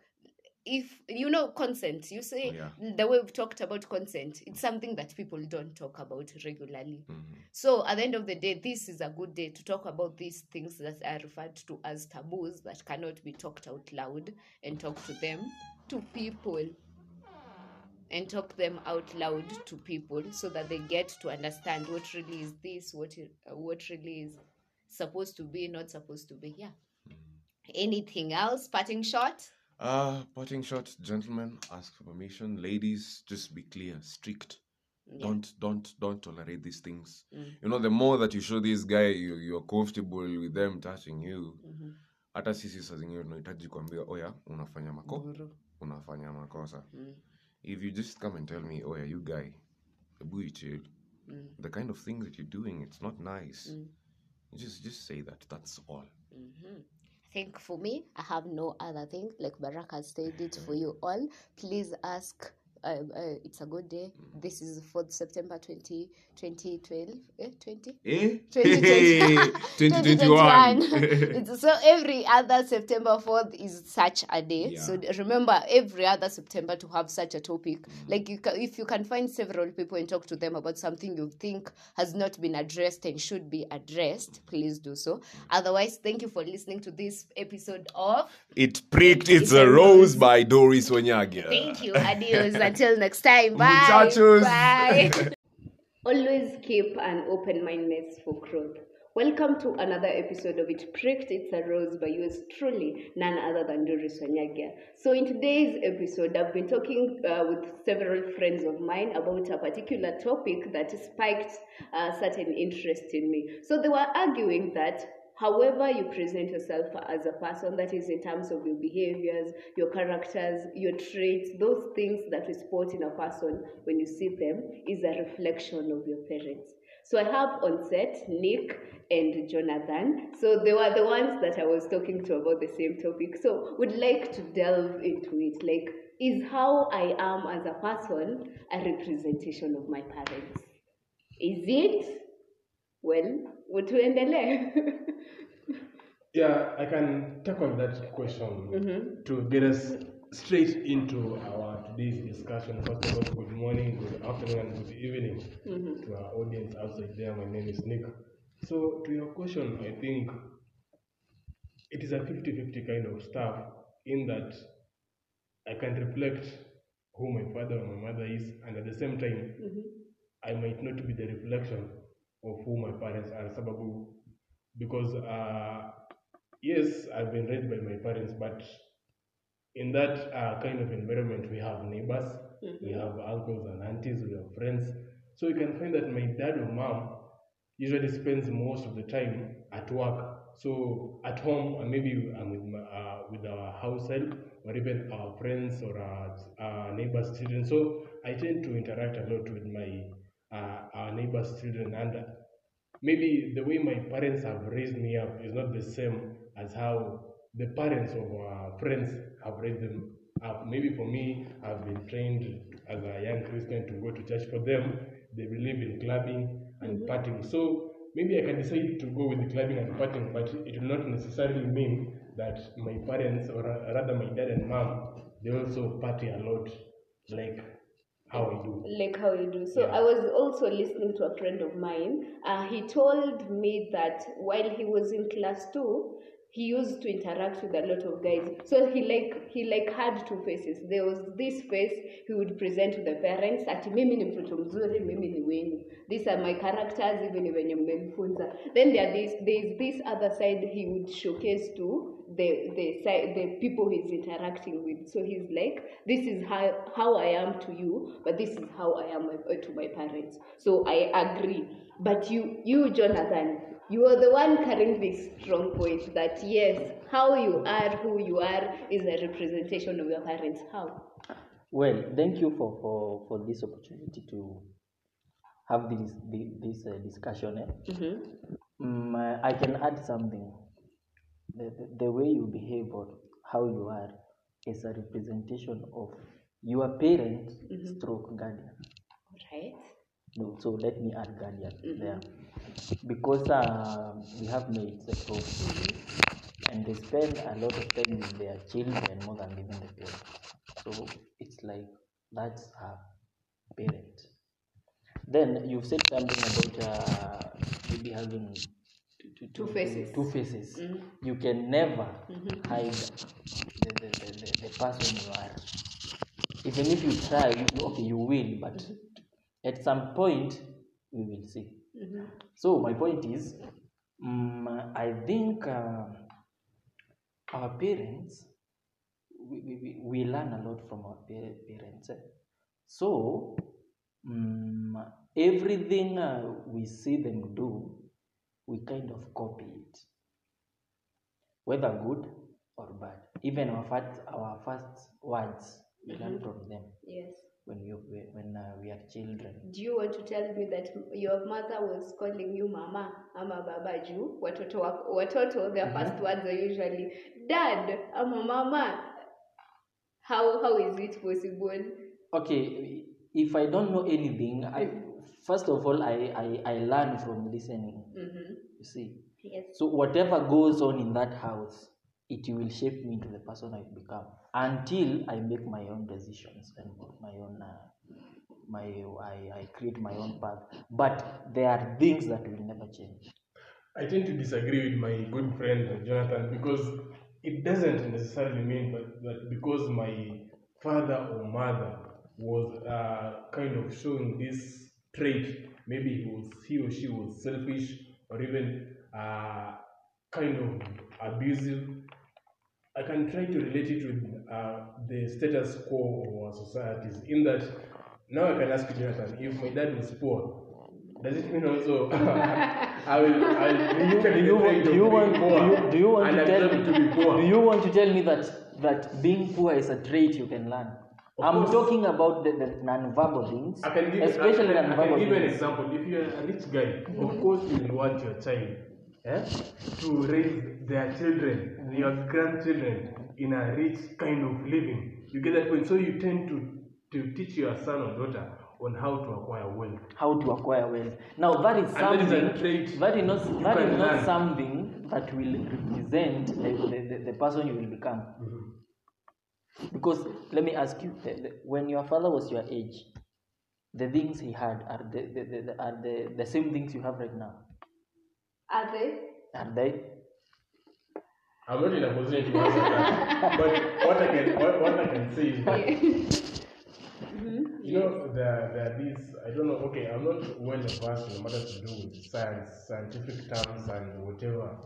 [0.73, 2.71] If you know consent, you say Yeah.
[2.97, 7.05] the way we've talked about consent, it's something that people don't talk about regularly.
[7.09, 7.25] Mhm.
[7.51, 10.17] So at the end of the day, this is a good day to talk about
[10.17, 14.79] these things that are referred to as taboos that cannot be talked out loud and
[14.79, 15.41] talk to them
[15.89, 16.65] to people
[18.13, 22.43] and talk them out loud to people so that they get to understand what really
[22.43, 24.39] is this, what it, uh, what really is
[24.89, 26.55] supposed to be, not supposed to be.
[26.57, 26.71] Yeah.
[27.75, 28.69] Anything else?
[28.69, 29.51] Parting shot?
[29.81, 32.61] Uh, parting shot, gentlemen, ask for permission.
[32.61, 34.59] Ladies, just be clear, strict.
[35.07, 35.23] Yeah.
[35.27, 37.25] Don't don't don't tolerate these things.
[37.35, 37.53] Mm.
[37.63, 41.23] You know, the more that you show this guy you, you're comfortable with them touching
[41.23, 41.95] you, Mhm.
[42.35, 45.35] hata sisi saa zingine tunahitaji kuambia oya unafanya mako
[45.81, 47.15] unafanya makosa Mm.
[47.63, 49.51] if you just come and tell me oya you guy
[50.19, 50.81] hebu you chill
[51.29, 51.49] Mm.
[51.63, 53.89] the kind of things that you're doing it's not nice Mm.
[54.53, 56.83] just just say that that's all Mhm.
[57.33, 59.31] Think for me, I have no other thing.
[59.39, 60.81] Like Baraka said it for mm-hmm.
[60.81, 61.29] you all.
[61.57, 62.51] Please ask.
[62.83, 64.11] Uh, uh, it's a good day.
[64.41, 67.09] This is 4th September 20, 2012.
[67.39, 67.95] Eh, 20?
[68.07, 69.53] eh 2020.
[69.77, 70.83] 2021
[71.37, 74.77] it's, so every other September 4th is such a day.
[74.77, 77.81] So remember every other September to have such a topic.
[78.09, 81.17] Like you ca- if you can find several people and talk to them about something
[81.17, 85.21] you think has not been addressed and should be addressed, please do so.
[85.51, 89.71] Otherwise, thank you for listening to this episode of it pricked it's, It's a a
[89.71, 90.17] rose rose.
[90.17, 91.95] by doris wanyagia Thank you.
[91.95, 92.55] Adios.
[92.71, 93.57] Until next time.
[93.57, 93.67] Bye.
[93.67, 94.43] Muchachos.
[94.43, 95.11] Bye.
[96.07, 98.77] Always keep an open mindedness for growth.
[99.17, 103.65] Welcome to another episode of It Pricked It's a Rose by yours truly, none other
[103.65, 104.71] than Doris Wanyagia.
[104.95, 109.59] So, in today's episode, I've been talking uh, with several friends of mine about a
[109.59, 111.59] particular topic that spiked
[111.93, 113.59] uh, certain interest in me.
[113.67, 118.21] So, they were arguing that however you present yourself as a person that is in
[118.23, 123.11] terms of your behaviors your characters your traits those things that we spot in a
[123.11, 126.75] person when you see them is a reflection of your parents.
[127.05, 128.79] So i have on set nick
[129.11, 130.33] and jonathan.
[130.39, 133.39] So they were the ones that i was talking to about the same topic.
[133.41, 135.63] So would like to delve into it.
[135.63, 135.89] Like
[136.21, 140.61] is how i am as a person a representation of my parents?
[141.41, 142.23] Is it?
[143.03, 143.51] Well
[143.89, 145.00] tuendelee
[146.33, 149.23] Yeah, I can tackle that question mm-hmm.
[149.25, 149.93] to get us
[150.33, 152.83] straight into our today's discussion.
[152.85, 156.03] First of all, good morning, good afternoon, and good evening mm-hmm.
[156.05, 157.35] to our audience outside there.
[157.35, 158.03] My name is Nick.
[158.69, 160.31] So, to your question, I think
[161.91, 163.57] it is a 50 50 kind of stuff
[164.07, 164.55] in that
[165.69, 166.47] I can reflect
[167.15, 169.81] who my father or my mother is, and at the same time, mm-hmm.
[170.45, 171.89] I might not be the reflection
[172.45, 173.49] of who my parents are.
[173.49, 174.07] Sababu,
[174.79, 175.91] because uh,
[176.63, 178.63] yes, I've been raised by my parents, but
[179.75, 182.29] in that uh, kind of environment, we have neighbors,
[182.81, 184.89] we have uncles and aunties, we have friends.
[185.37, 187.11] So you can find that my dad or mom
[187.79, 190.37] usually spends most of the time at work.
[190.59, 195.35] So at home, maybe I'm with, my, uh, with our house help or even our
[195.39, 197.65] friends or our, our neighbors' children.
[197.65, 200.05] So I tend to interact a lot with my
[200.53, 202.25] uh, our neighbors' children, and
[203.03, 207.21] maybe the way my parents have raised me up is not the same as how
[207.55, 209.13] the parents of our friends
[209.45, 210.67] have raised them up.
[210.67, 214.49] Maybe for me, I've been trained as a young Christian to go to church.
[214.49, 214.99] For them,
[215.37, 217.11] they believe in clubbing and mm-hmm.
[217.11, 217.51] partying.
[217.51, 220.89] So maybe I can decide to go with the clubbing and partying, but it will
[220.89, 226.29] not necessarily mean that my parents, or rather my dad and mom, they also party
[226.29, 226.69] a lot,
[227.31, 227.65] like
[228.31, 228.85] how I do.
[228.99, 229.67] like how you do.
[229.67, 229.97] So Yeah.
[229.99, 232.27] I was also listening to a friend of mine.
[232.45, 236.17] Uh, he told me that while he was in class two,
[236.53, 238.49] he used to interact with a lot of guys.
[238.65, 240.79] So he like he like had two faces.
[240.89, 245.01] There was this face he would present to the parents ati mimi ni mtoto mzuri,
[245.01, 245.85] mimi ni wenu.
[246.09, 248.53] These are my characters even when mmenifunza.
[248.75, 253.35] Then there is there is this other side he would showcase to the the side
[253.35, 255.09] the people he's interacting with.
[255.09, 258.95] So he's like, this is how how I am to you, but this is how
[258.95, 260.39] I am uh, to my parents.
[260.59, 261.65] So I agree.
[262.01, 267.35] But you you Jonathan, you are the one carrying this strong point that yes, how
[267.35, 270.61] you are, who you are, is a representation of your parents.
[270.73, 271.03] How?
[271.73, 274.63] Well, thank you for, for, for this opportunity to
[275.69, 277.59] have this this, this uh, discussion.
[277.59, 277.93] Eh?
[277.93, 278.85] Mm-hmm.
[278.85, 280.53] Mm, uh, I can add something.
[281.55, 283.19] The, the, the way you behave or
[283.53, 284.11] how you are
[284.67, 286.15] is a representation of
[286.63, 287.51] your parent
[287.97, 288.71] stroke guardian.
[289.53, 289.75] Right.
[290.37, 292.21] No, so let me add guardian there.
[293.07, 295.45] Because uh, we have mates at home
[296.69, 300.39] and they spend a lot of time with their children more than even the parents.
[300.85, 301.89] So it's like
[302.33, 302.99] that's her
[303.77, 304.21] parent.
[305.27, 307.51] Then you've said something about uh,
[307.89, 308.69] maybe having
[309.19, 310.13] two, Two faces.
[310.13, 310.79] Two faces.
[310.81, 311.01] Mhm.
[311.23, 312.09] You can never
[312.65, 313.01] hide
[313.79, 315.63] the, the, the, the, the person you are.
[316.65, 318.91] Even if you try, you, okay, you will, but
[319.65, 320.61] at some point
[321.13, 321.80] we will see.
[321.97, 322.25] Mm-hmm.
[322.55, 323.55] So my point is,
[324.23, 326.05] um, I think uh,
[327.53, 328.47] our parents,
[329.51, 331.19] we, we, we- learn a lot from our
[331.69, 332.11] parents.
[332.11, 332.21] eh.
[332.87, 333.57] So
[334.27, 334.97] um,
[335.37, 337.69] everything uh, we see them do,
[338.67, 339.99] we kind of copy it,
[341.65, 342.27] whether good
[342.77, 343.19] or bad.
[343.43, 347.35] Even our first, our first words, we learn from them Yes.
[347.71, 349.55] When we when uh, we are children.
[349.73, 353.05] Do you want to tell me that your mother was calling you mama
[353.35, 354.41] ama baba juu?
[354.41, 357.13] Watoto wa- watoto their first words are usually
[357.49, 358.85] dad ama mama.
[360.23, 361.85] How how is it possible?
[362.33, 364.91] Okay if i don't know anything i
[365.47, 368.55] first of all i i, I learn from listening mm-hmm.
[368.79, 369.17] you see.
[369.43, 369.65] Yes.
[369.79, 371.89] So whatever goes on in that house
[372.31, 376.73] it will shape me into the person i become until i make my own decisions
[376.79, 376.91] and
[377.21, 377.79] my own uh,
[378.69, 378.87] my
[379.33, 383.31] I, I create my own path but there are things that will never change
[383.97, 386.87] I tend to disagree with my good friend uh, Jonathan because
[387.43, 390.41] it doesn't necessarily mean that, that because my
[390.83, 391.99] father or mother
[392.39, 397.99] was uh, kind of showing this trait, maybe he was he or she was selfish
[398.31, 399.73] or even uh,
[400.31, 400.83] kind of
[401.33, 401.89] abusive.
[403.01, 404.21] I can try to relate it with
[404.53, 407.23] uh, the status quo of our societies.
[407.29, 407.63] In that,
[408.31, 410.61] now I can ask you, Jonathan, if my dad was poor,
[411.23, 415.41] does it mean also I will I will do you, want, do you want do
[415.41, 417.41] you, do you want to tell it to be poor?
[417.41, 420.71] do you want to tell me that that being poor is a trait you can
[420.71, 420.87] learn
[421.39, 421.73] Of i'm course.
[421.73, 425.29] talking about the, the non-verbal things I can give especially I can, I non-verbal can
[425.29, 425.85] give an example.
[425.99, 426.89] If you're a rich guy,
[427.27, 428.77] of course you will want your child
[429.25, 429.45] eh,
[430.01, 435.27] to raise their children, your grandchildren in a rich kind of living.
[435.33, 435.87] You get that point.
[435.87, 436.81] So you tend to
[437.13, 440.01] to teach your son or daughter on how to acquire wealth.
[440.15, 444.15] how to acquire wealth now that is And that is, that is not that not
[444.15, 444.25] learn.
[444.25, 448.23] something that will represent the, the, the, the person you will become
[449.93, 453.05] because let me ask you the, the, when your father was your age
[453.95, 457.03] the things he had are the, the, the, the are the, the same things you
[457.03, 457.53] have right now
[458.73, 459.09] are they
[459.55, 459.91] are they
[461.69, 463.59] I'm not in a position to answer that.
[463.59, 466.51] but what I can what, what I can say is that
[467.83, 471.43] You know, there, there are these, I don't know, okay, I'm not well versed in
[471.43, 474.77] matters to do with science, scientific terms and whatever,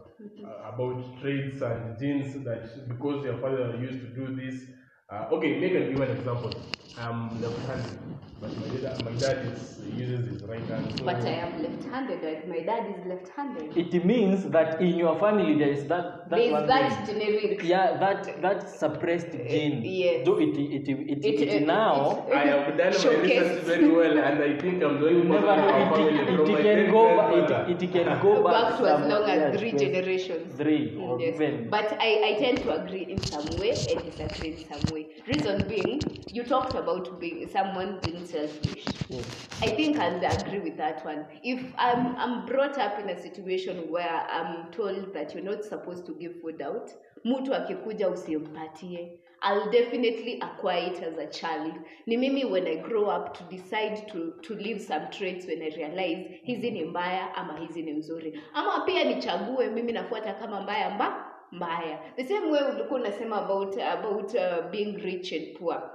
[0.42, 4.62] uh, about traits and genes that because your father used to do this.
[5.11, 6.53] Uh, okay, make an give an example.
[6.97, 7.99] Um, I'm left-handed,
[8.40, 10.92] but my dad, my dad is, uses his right hand.
[10.97, 13.77] So But I am left-handed, and my dad is left-handed.
[13.77, 17.18] It means that in your family there is that that There is one that thing.
[17.18, 17.62] genetic.
[17.64, 19.83] Yeah, that that suppressed uh, gene.
[19.85, 20.25] yes.
[20.27, 22.25] Though it it it, it, It- it, it- now.
[22.33, 25.47] I have done my research very well, and I think I'm the only You never
[25.47, 25.97] person in our know.
[25.97, 27.68] family It, from it, my can go back.
[27.70, 30.55] It, it can go back, back to as long as three to- generations.
[30.57, 31.35] Three or Yes.
[31.35, 31.70] even.
[31.70, 35.07] But I, I tend to agree in some way and disagree in some way.
[35.27, 38.84] Reason being, you talked about being someone being selfish.
[39.08, 39.22] Yeah.
[39.62, 41.26] I think I'll agree with that one.
[41.42, 46.06] If I'm I'm brought up in a situation where I'm told that you're not supposed
[46.06, 46.90] to give food out,
[47.24, 49.18] mtu akikuja usimpatie.
[49.42, 51.74] I'll definitely acquire it as a child.
[52.06, 55.70] Ni mimi when I grow up to decide to, to leave some traits when I
[55.76, 58.40] realize hizi ni mbaya ama hizi ni mzuri.
[58.54, 61.98] Ama pia nichague mimi nafuata kama mbaya mba mbaya.
[62.16, 65.90] The same way ulikuwa unasema about about uh, being rich and poor.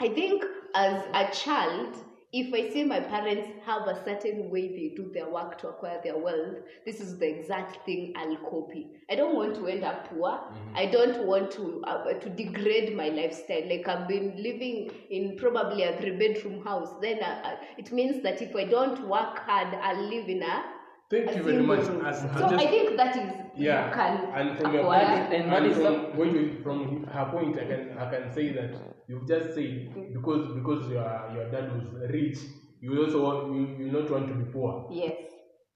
[0.00, 1.96] I think as a child,
[2.32, 6.00] if I see my parents have a certain way they do their work to acquire
[6.04, 8.88] their wealth, this is the exact thing I'll copy.
[9.10, 10.38] I don't want to end up poor.
[10.74, 13.66] I don't want to uh, to degrade my lifestyle.
[13.66, 16.90] Like I've been living in probably a three bedroom house.
[17.00, 20.62] Then uh, uh, it means that if I don't work hard, I'll live in a
[21.08, 21.88] Thank a you very much.
[22.04, 25.06] As- so just- I think that is Yeah, you can and from acquire.
[25.06, 28.30] That is- and and from, some- wait, wait, from her point, I can I can
[28.32, 28.74] say that
[29.08, 32.38] you've just said because because your your dad was rich,
[32.80, 34.88] you also want you, you not want to be poor.
[34.92, 35.16] yes.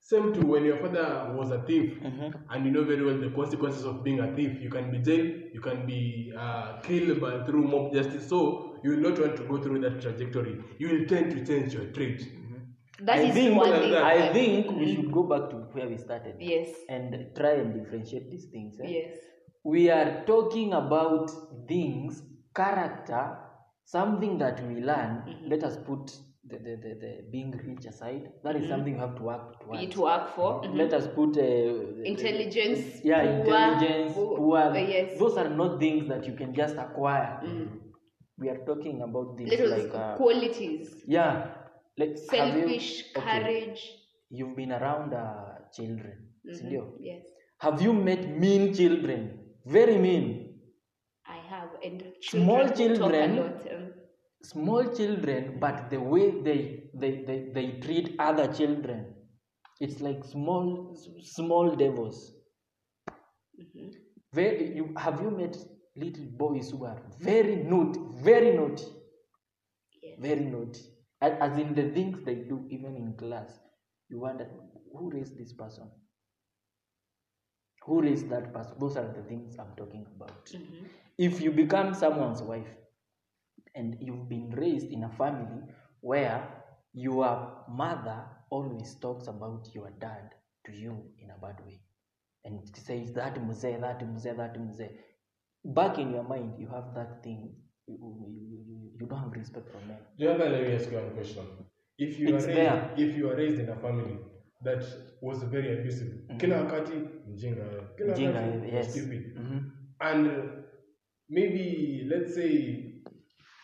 [0.03, 1.93] Same to when your father was a thief,
[2.49, 4.59] and you know very well the consequences of being a thief.
[4.59, 8.27] You can be jailed, you can be uh, killed by through mob justice.
[8.27, 10.57] So you will not want to go through that trajectory.
[10.79, 12.27] You will tend to change your trait.
[13.01, 13.93] That I is think, one thing.
[13.95, 16.69] I think we should go back to where we started Yes.
[16.89, 18.79] and try and differentiate these things.
[18.79, 18.87] eh?
[18.87, 19.17] Yes.
[19.63, 21.31] We are talking about
[21.67, 22.21] things,
[22.53, 23.37] character,
[23.85, 25.23] something that we learn.
[25.27, 25.49] Mm-hmm.
[25.49, 26.11] Let us put
[26.47, 28.29] the, the, the, the being rich aside.
[28.43, 29.83] That is something you have to work towards.
[29.83, 30.61] It work for.
[30.63, 30.75] Mhm.
[30.75, 33.01] Let us put uh, Intelligence.
[33.03, 34.57] yeah, poor, intelligence, poor- poor.
[34.57, 35.19] uh, yes.
[35.19, 37.39] Those are not things that you can just acquire.
[37.45, 37.67] Mm.
[38.37, 40.89] We are talking about things Little like uh, qualities.
[41.07, 41.53] yeah,
[41.97, 43.97] like have you- Selfish, okay, courage.
[44.29, 46.93] You've been around uh, children, Mhm.
[46.99, 47.23] Yes.
[47.59, 49.37] Have you met mean children?
[49.65, 50.50] Very mean.
[51.83, 53.93] And Small children talk a lot, um,
[54.43, 59.13] Small children, but the way they they, they, they treat other children,
[59.79, 62.33] it's like small small devils.
[63.57, 63.91] mhm.
[64.33, 65.55] Very, you have you met
[65.95, 68.85] little boys who are very naughty, very naughty,
[70.01, 70.19] Yes.
[70.19, 70.81] very naughty,
[71.21, 73.59] as, in the things they do, even in class.
[74.09, 74.47] You wonder
[74.93, 75.89] who raised this person.
[77.85, 78.75] Who raised that person?
[78.79, 80.45] Those are the things I'm talking about.
[80.53, 80.87] Mhm.
[81.17, 82.67] If you become someone's wife
[83.75, 85.61] and you've been raised in a family
[86.01, 86.43] where
[86.93, 90.33] your mother always talks about your dad
[90.65, 91.79] to you in a bad way
[92.43, 94.89] and says that mzee that mzee that mzee
[95.63, 97.55] back in your mind you have that thing
[97.87, 97.97] you,
[98.27, 101.43] you, you, you don't have respect for men Jonathan, let me ask you one question.
[101.97, 102.93] If you It's are raised, there.
[102.97, 104.17] if you are raised in a family
[104.63, 104.83] that
[105.21, 106.93] was very abusive, kila wakati
[107.27, 107.63] mjinga,
[107.97, 108.91] kila wakati yes.
[108.91, 109.71] stupid, Mhm.
[109.99, 110.27] and
[111.31, 112.83] maybe let's say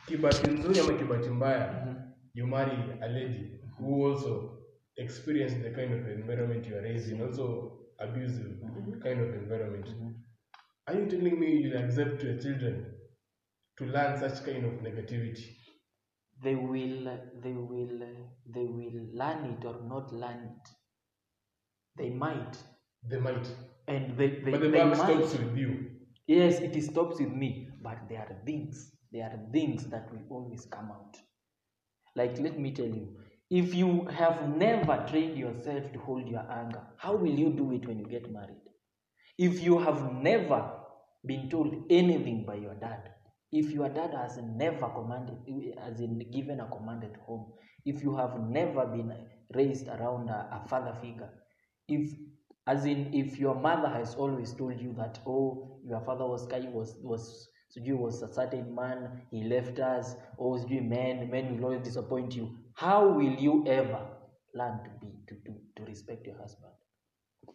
[0.08, 1.96] kibati nzuri ama kibati mbaya,
[2.34, 4.58] you marry a lady who also
[4.98, 9.00] experienced the kind of environment you are raised in, also abusive mm-hmm.
[9.02, 9.86] kind of environment.
[9.88, 10.12] Mm-hmm.
[10.88, 12.86] Are you telling me you'll accept your children
[13.78, 15.58] to learn such kind of negativity?
[16.44, 18.00] they will they will
[18.54, 20.70] they will learn it or not learn it
[21.98, 22.56] they might
[23.10, 23.48] They might.
[23.88, 24.96] and they, they, but the they might.
[24.98, 25.97] stops with you.
[26.28, 30.66] Yes, it stops with me, but there are things, there are things that will always
[30.66, 31.18] come out.
[32.16, 33.18] Like, let me tell you,
[33.50, 37.88] if you have never trained yourself to hold your anger, how will you do it
[37.88, 38.62] when you get married?
[39.38, 40.72] If you have never
[41.26, 43.14] been told anything by your dad,
[43.52, 45.38] if your dad has never commanded,
[45.78, 47.54] as in given a command at home,
[47.86, 49.14] if you have never been
[49.54, 51.32] raised around a, a father figure,
[51.88, 52.12] if
[52.68, 56.74] as in if your mother has always told you that oh your father was kind
[56.74, 61.66] was was sijui was a certain man he left us oh sijui men men will
[61.66, 64.02] always disappoint you how will you ever
[64.54, 66.74] learn to be to, to, to respect your husband?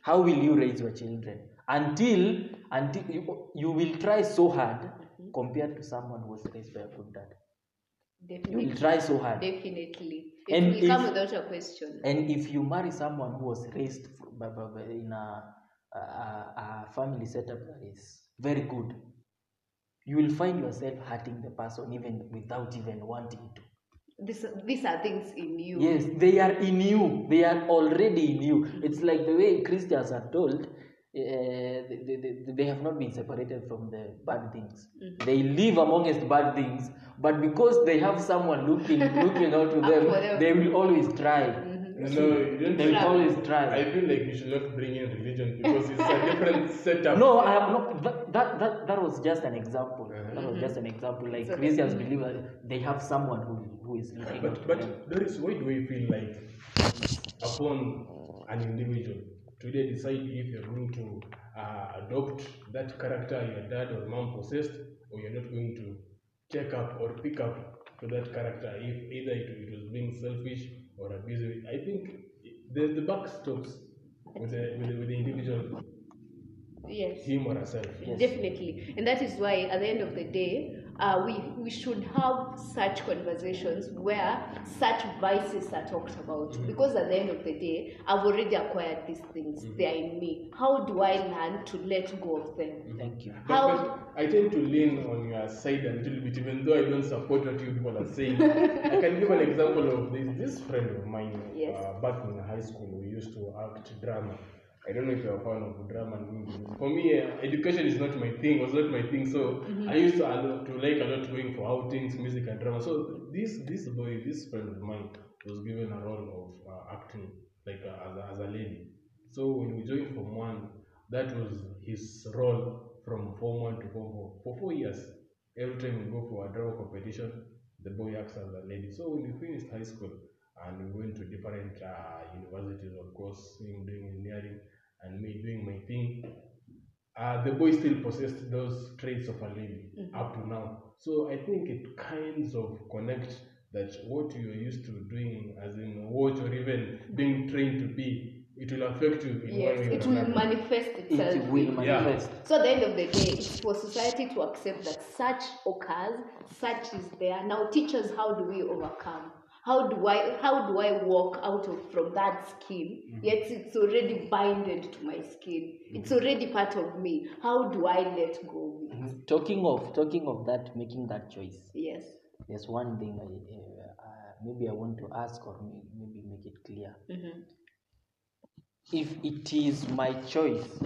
[0.00, 1.40] How will you raise your children?
[1.68, 5.30] Until until you, you will try so hard mm-hmm.
[5.32, 7.34] compared to someone who was raised by a good dad
[8.28, 8.66] you Definitely.
[8.66, 10.26] will try so hard Definitely.
[10.48, 12.00] It And will come if- without a question.
[12.04, 15.44] and if you marry someone who was raised in a,
[15.94, 15.98] a
[16.64, 18.94] a family setup that is very good,
[20.04, 23.62] you will find yourself hurting the person even without even wanting to.
[24.18, 25.80] This, these are things in you.
[25.80, 27.26] Yes, they are in you.
[27.28, 28.66] They are already in you.
[28.82, 30.66] It's like the way Christians are told.
[31.14, 31.20] Uh,
[32.06, 34.88] they, they, they have not been separated from the bad things.
[35.26, 40.10] They live amongst bad things, but because they have someone looking looking out to them,
[40.10, 40.40] them.
[40.40, 41.42] they will always try.
[42.02, 43.04] No, you don't They will Try.
[43.04, 43.64] always try.
[43.80, 47.18] I feel like you should not bring in religion because it's a different setup.
[47.18, 48.02] No, I have not.
[48.02, 50.10] That, that, that, that was just an example.
[50.12, 50.34] Uh-huh.
[50.34, 51.28] That was just an example.
[51.30, 54.68] Like So Christians believe that they have someone who, who is looking out But to
[54.68, 54.90] them.
[55.06, 56.34] but Doris, why do we feel like
[57.42, 58.06] upon
[58.48, 59.18] an individual
[59.62, 61.20] to they decide if you're going to
[61.58, 64.72] uh, adopt that character your dad or mom possessed,
[65.10, 65.96] or you're not going to
[66.52, 70.68] check up or pick up to that character if either it, it was being selfish
[70.98, 71.64] or abusive.
[71.74, 72.10] I think
[72.74, 73.70] the the buck stops
[74.34, 75.82] with the with the, with the individual,
[76.88, 77.24] Yes.
[77.24, 77.86] him or herself.
[78.04, 78.18] Yes.
[78.18, 78.94] Definitely.
[78.96, 82.58] And that is why at the end of the day, uh, we, we should have
[82.74, 84.42] such conversations where
[84.78, 86.56] such vices are talked about.
[86.66, 89.64] Because at the end of the day, I've already acquired these things.
[89.76, 90.50] They are in me.
[90.56, 92.96] How do I learn to let go of them?
[92.98, 93.34] Thank you.
[93.48, 96.78] But, How but I tend to lean on your side a little bit, even though
[96.78, 98.40] I don't support what you people are saying.
[98.42, 100.28] I can give an example of this.
[100.52, 101.78] This friend of mine, Yes.
[101.82, 104.36] uh, back in high school, we used to act drama.
[104.88, 106.16] I don't know if you're a fan of drama.
[106.16, 106.56] and movies.
[106.78, 108.60] For me, uh, education is not my thing.
[108.60, 109.30] Was not my thing.
[109.30, 112.82] So I used to, lot- to like a lot going for outings, music, and drama.
[112.82, 112.92] So
[113.32, 115.08] this this boy, this friend of mine,
[115.44, 117.30] was given a role of uh, acting,
[117.66, 118.88] like uh, as, a, as a lady.
[119.30, 120.68] So when we joined Form 1,
[121.10, 124.40] that was his role from Form 1 to Form 4.
[124.44, 124.98] For four years,
[125.56, 127.32] every time we go for a drama competition,
[127.82, 128.90] the boy acts as a lady.
[128.92, 130.10] So when we finished high school
[130.66, 134.60] and we went to different uh, universities, of course, him doing engineering
[135.02, 136.22] and me doing my thing,
[137.16, 140.82] uh, the boy still possessed those traits of a lady up to now.
[140.98, 143.36] So I think it kinds of connects
[143.72, 148.44] that what you're used to doing as in what or even being trained to be,
[148.56, 150.34] it will affect you in Yes, one way it will another.
[150.34, 151.34] manifest itself.
[151.34, 152.00] It will Yeah.
[152.00, 152.30] manifest.
[152.46, 156.20] So at the end of the day, it's for society to accept that such occurs,
[156.60, 157.42] such is there.
[157.44, 159.32] Now teach us how do we overcome?
[159.64, 163.20] How do I how do I walk out of from that skin?
[163.22, 165.78] Yet it's already binded to my skin.
[165.92, 167.28] It's already part of me.
[167.42, 169.26] How do I let go of it?
[169.28, 171.58] Talking of talking of that, making that choice.
[171.74, 172.02] Yes.
[172.48, 176.44] There's one thing I, uh, uh, maybe I want to ask or may- maybe make
[176.44, 176.96] it clear.
[177.08, 177.44] Mhm.
[178.92, 180.82] If it is my choice,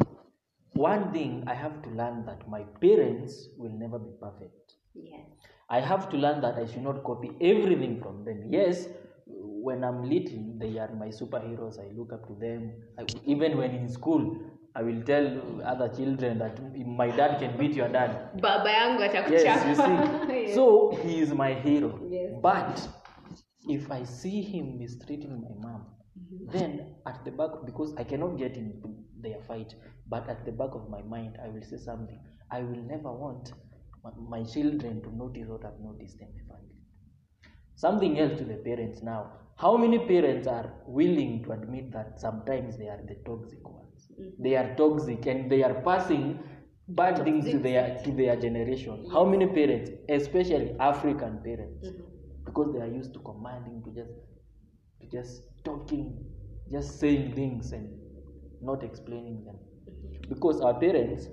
[0.75, 4.77] one thing I have to learn that my parents will never be perfect.
[4.95, 5.27] Yes.
[5.69, 8.45] I have to learn that I should not copy everything from them.
[8.51, 8.89] Yes,
[9.27, 11.81] when I'm little, they are my superheroes.
[11.81, 12.73] I look up to them.
[12.99, 14.37] I, even when in school,
[14.77, 15.27] I will tell
[15.65, 18.41] other children that my dad can beat your dad.
[18.41, 20.47] Baba yangu Yes, you see.
[20.47, 20.55] Yes.
[20.55, 21.99] So he is my hero.
[22.09, 22.35] Yes.
[22.41, 22.89] But
[23.69, 26.57] if I see him mistreating my mom, mm-hmm.
[26.59, 29.75] then at the back, because I cannot get into their fight,
[30.09, 32.21] but at the back of my mind, I will say something.
[32.53, 33.53] I will never want
[34.29, 36.75] my, children to notice what I've noticed in my family.
[37.75, 39.33] Something else to the parents now.
[39.57, 44.09] How many parents are willing to admit that sometimes they are the toxic ones?
[44.13, 44.43] Mm-hmm.
[44.43, 46.39] They are toxic and they are passing
[46.89, 49.09] bad things to their to their generation.
[49.13, 52.03] How many parents, especially African parents, mm-hmm.
[52.45, 54.13] because they are used to commanding, to just
[55.01, 56.25] to just talking,
[56.71, 57.89] just saying things and
[58.61, 59.57] not explaining them.
[59.57, 60.35] Mm-hmm.
[60.35, 61.29] Because our parents,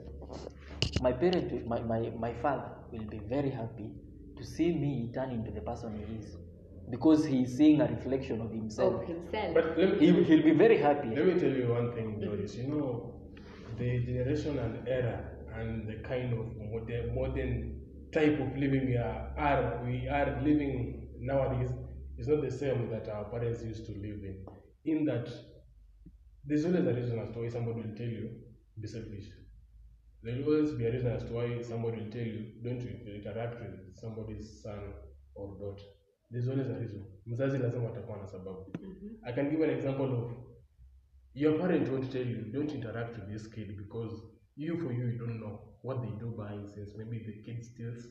[1.01, 3.89] my parent, my, my, my father will be very happy
[4.37, 6.35] to see me turn into the person he is.
[6.89, 9.01] Because he is seeing a reflection of himself.
[9.01, 9.53] Of himself.
[9.53, 11.09] But me, He, he'll be very happy.
[11.15, 12.55] let me tell you one thing, Doris.
[12.55, 13.13] You know,
[13.77, 15.23] the generation and era
[15.55, 21.07] and the kind of modern, modern type of living we are, are we are living
[21.19, 21.69] nowadays
[22.17, 24.45] is not the same that our parents used to live in.
[24.85, 25.29] In that,
[26.45, 28.29] there's always a reason as to why somebody will tell you
[28.79, 29.25] be selfish.
[30.23, 32.81] There will always be a reason as to why somebody will tell you don't
[33.15, 34.93] interact with somebody's son
[35.35, 35.83] or daughter.
[36.31, 37.05] There's always a reason.
[37.25, 38.71] Mzazi lazima atakuwa na sababu.
[39.23, 40.31] I can give an example of
[41.33, 44.13] your parent won't tell you don't interact with this kid because
[44.55, 46.95] you for you you don't know what they do behind scenes.
[46.97, 48.07] Maybe the kid steals,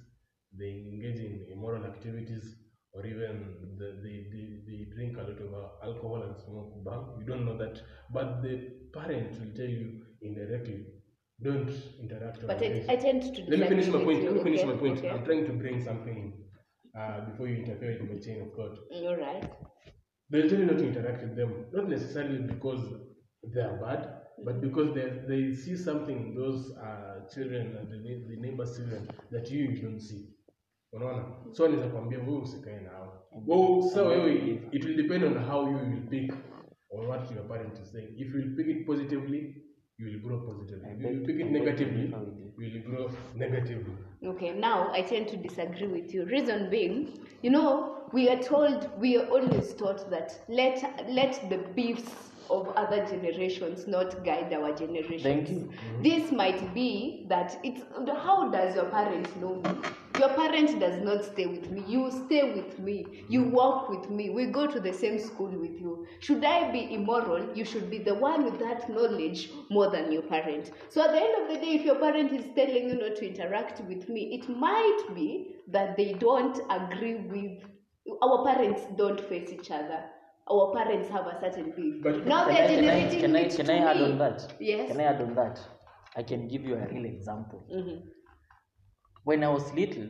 [0.58, 2.56] they engage in immoral activities,
[2.92, 7.04] or even the, they, they, they drink a lot of uh, alcohol and smoke bang.
[7.18, 7.80] You don't know that.
[8.12, 10.84] But the parent will tell you indirectly,
[11.42, 12.84] don't interact But I.
[12.88, 14.24] I tend to Let me finish my point.
[14.24, 14.72] Let me finish okay?
[14.72, 14.98] my point.
[14.98, 15.10] Okay.
[15.10, 18.78] I'm trying to bring something in uh, before you interfere with my chain of thought.
[18.92, 19.44] All right.
[20.30, 22.80] They'll tell you not to interact with them, not necessarily because
[23.54, 24.08] they are bad,
[24.44, 28.76] but because they, they see something in those uh, children and the, neigh- the neighbors
[28.76, 30.28] children that you, you don't see
[30.92, 35.68] unaona so anaweza kwambia wewe usikae nao well, so wewe it will depend on how
[35.70, 36.32] you will pick
[36.90, 39.61] on what your parent is saying if you will pick it positively
[39.98, 42.06] you will grow positively if you will pick it negatively
[42.58, 46.24] you will grow negatively Okay, now I tend to disagree with you.
[46.26, 51.58] Reason being, you know, we are told, we are always taught that let let the
[51.74, 52.08] beefs
[52.48, 55.22] of other generations not guide our generations.
[55.24, 55.72] Thank you.
[56.02, 59.88] This might be that it's how does your parents know me?
[60.18, 61.82] Your parent does not stay with me.
[61.86, 63.24] You stay with me.
[63.28, 64.30] You walk with me.
[64.30, 66.06] We go to the same school with you.
[66.20, 67.56] Should I be immoral?
[67.56, 70.70] You should be the one with that knowledge more than your parent.
[70.90, 73.26] So at the end of the day, if your parent is telling you not to
[73.28, 77.62] interact with me, it might be that they don't agree with
[78.22, 80.04] our parents don't face each other.
[80.50, 82.02] Our parents have a certain beef.
[82.02, 84.04] But- now Can they're I, can I, can I, can I add me.
[84.12, 84.54] on that?
[84.60, 84.90] Yes.
[84.90, 85.60] Can I add on that?
[86.16, 87.62] I can give you a real example.
[87.72, 88.02] Mhm.
[89.24, 90.08] When I was little,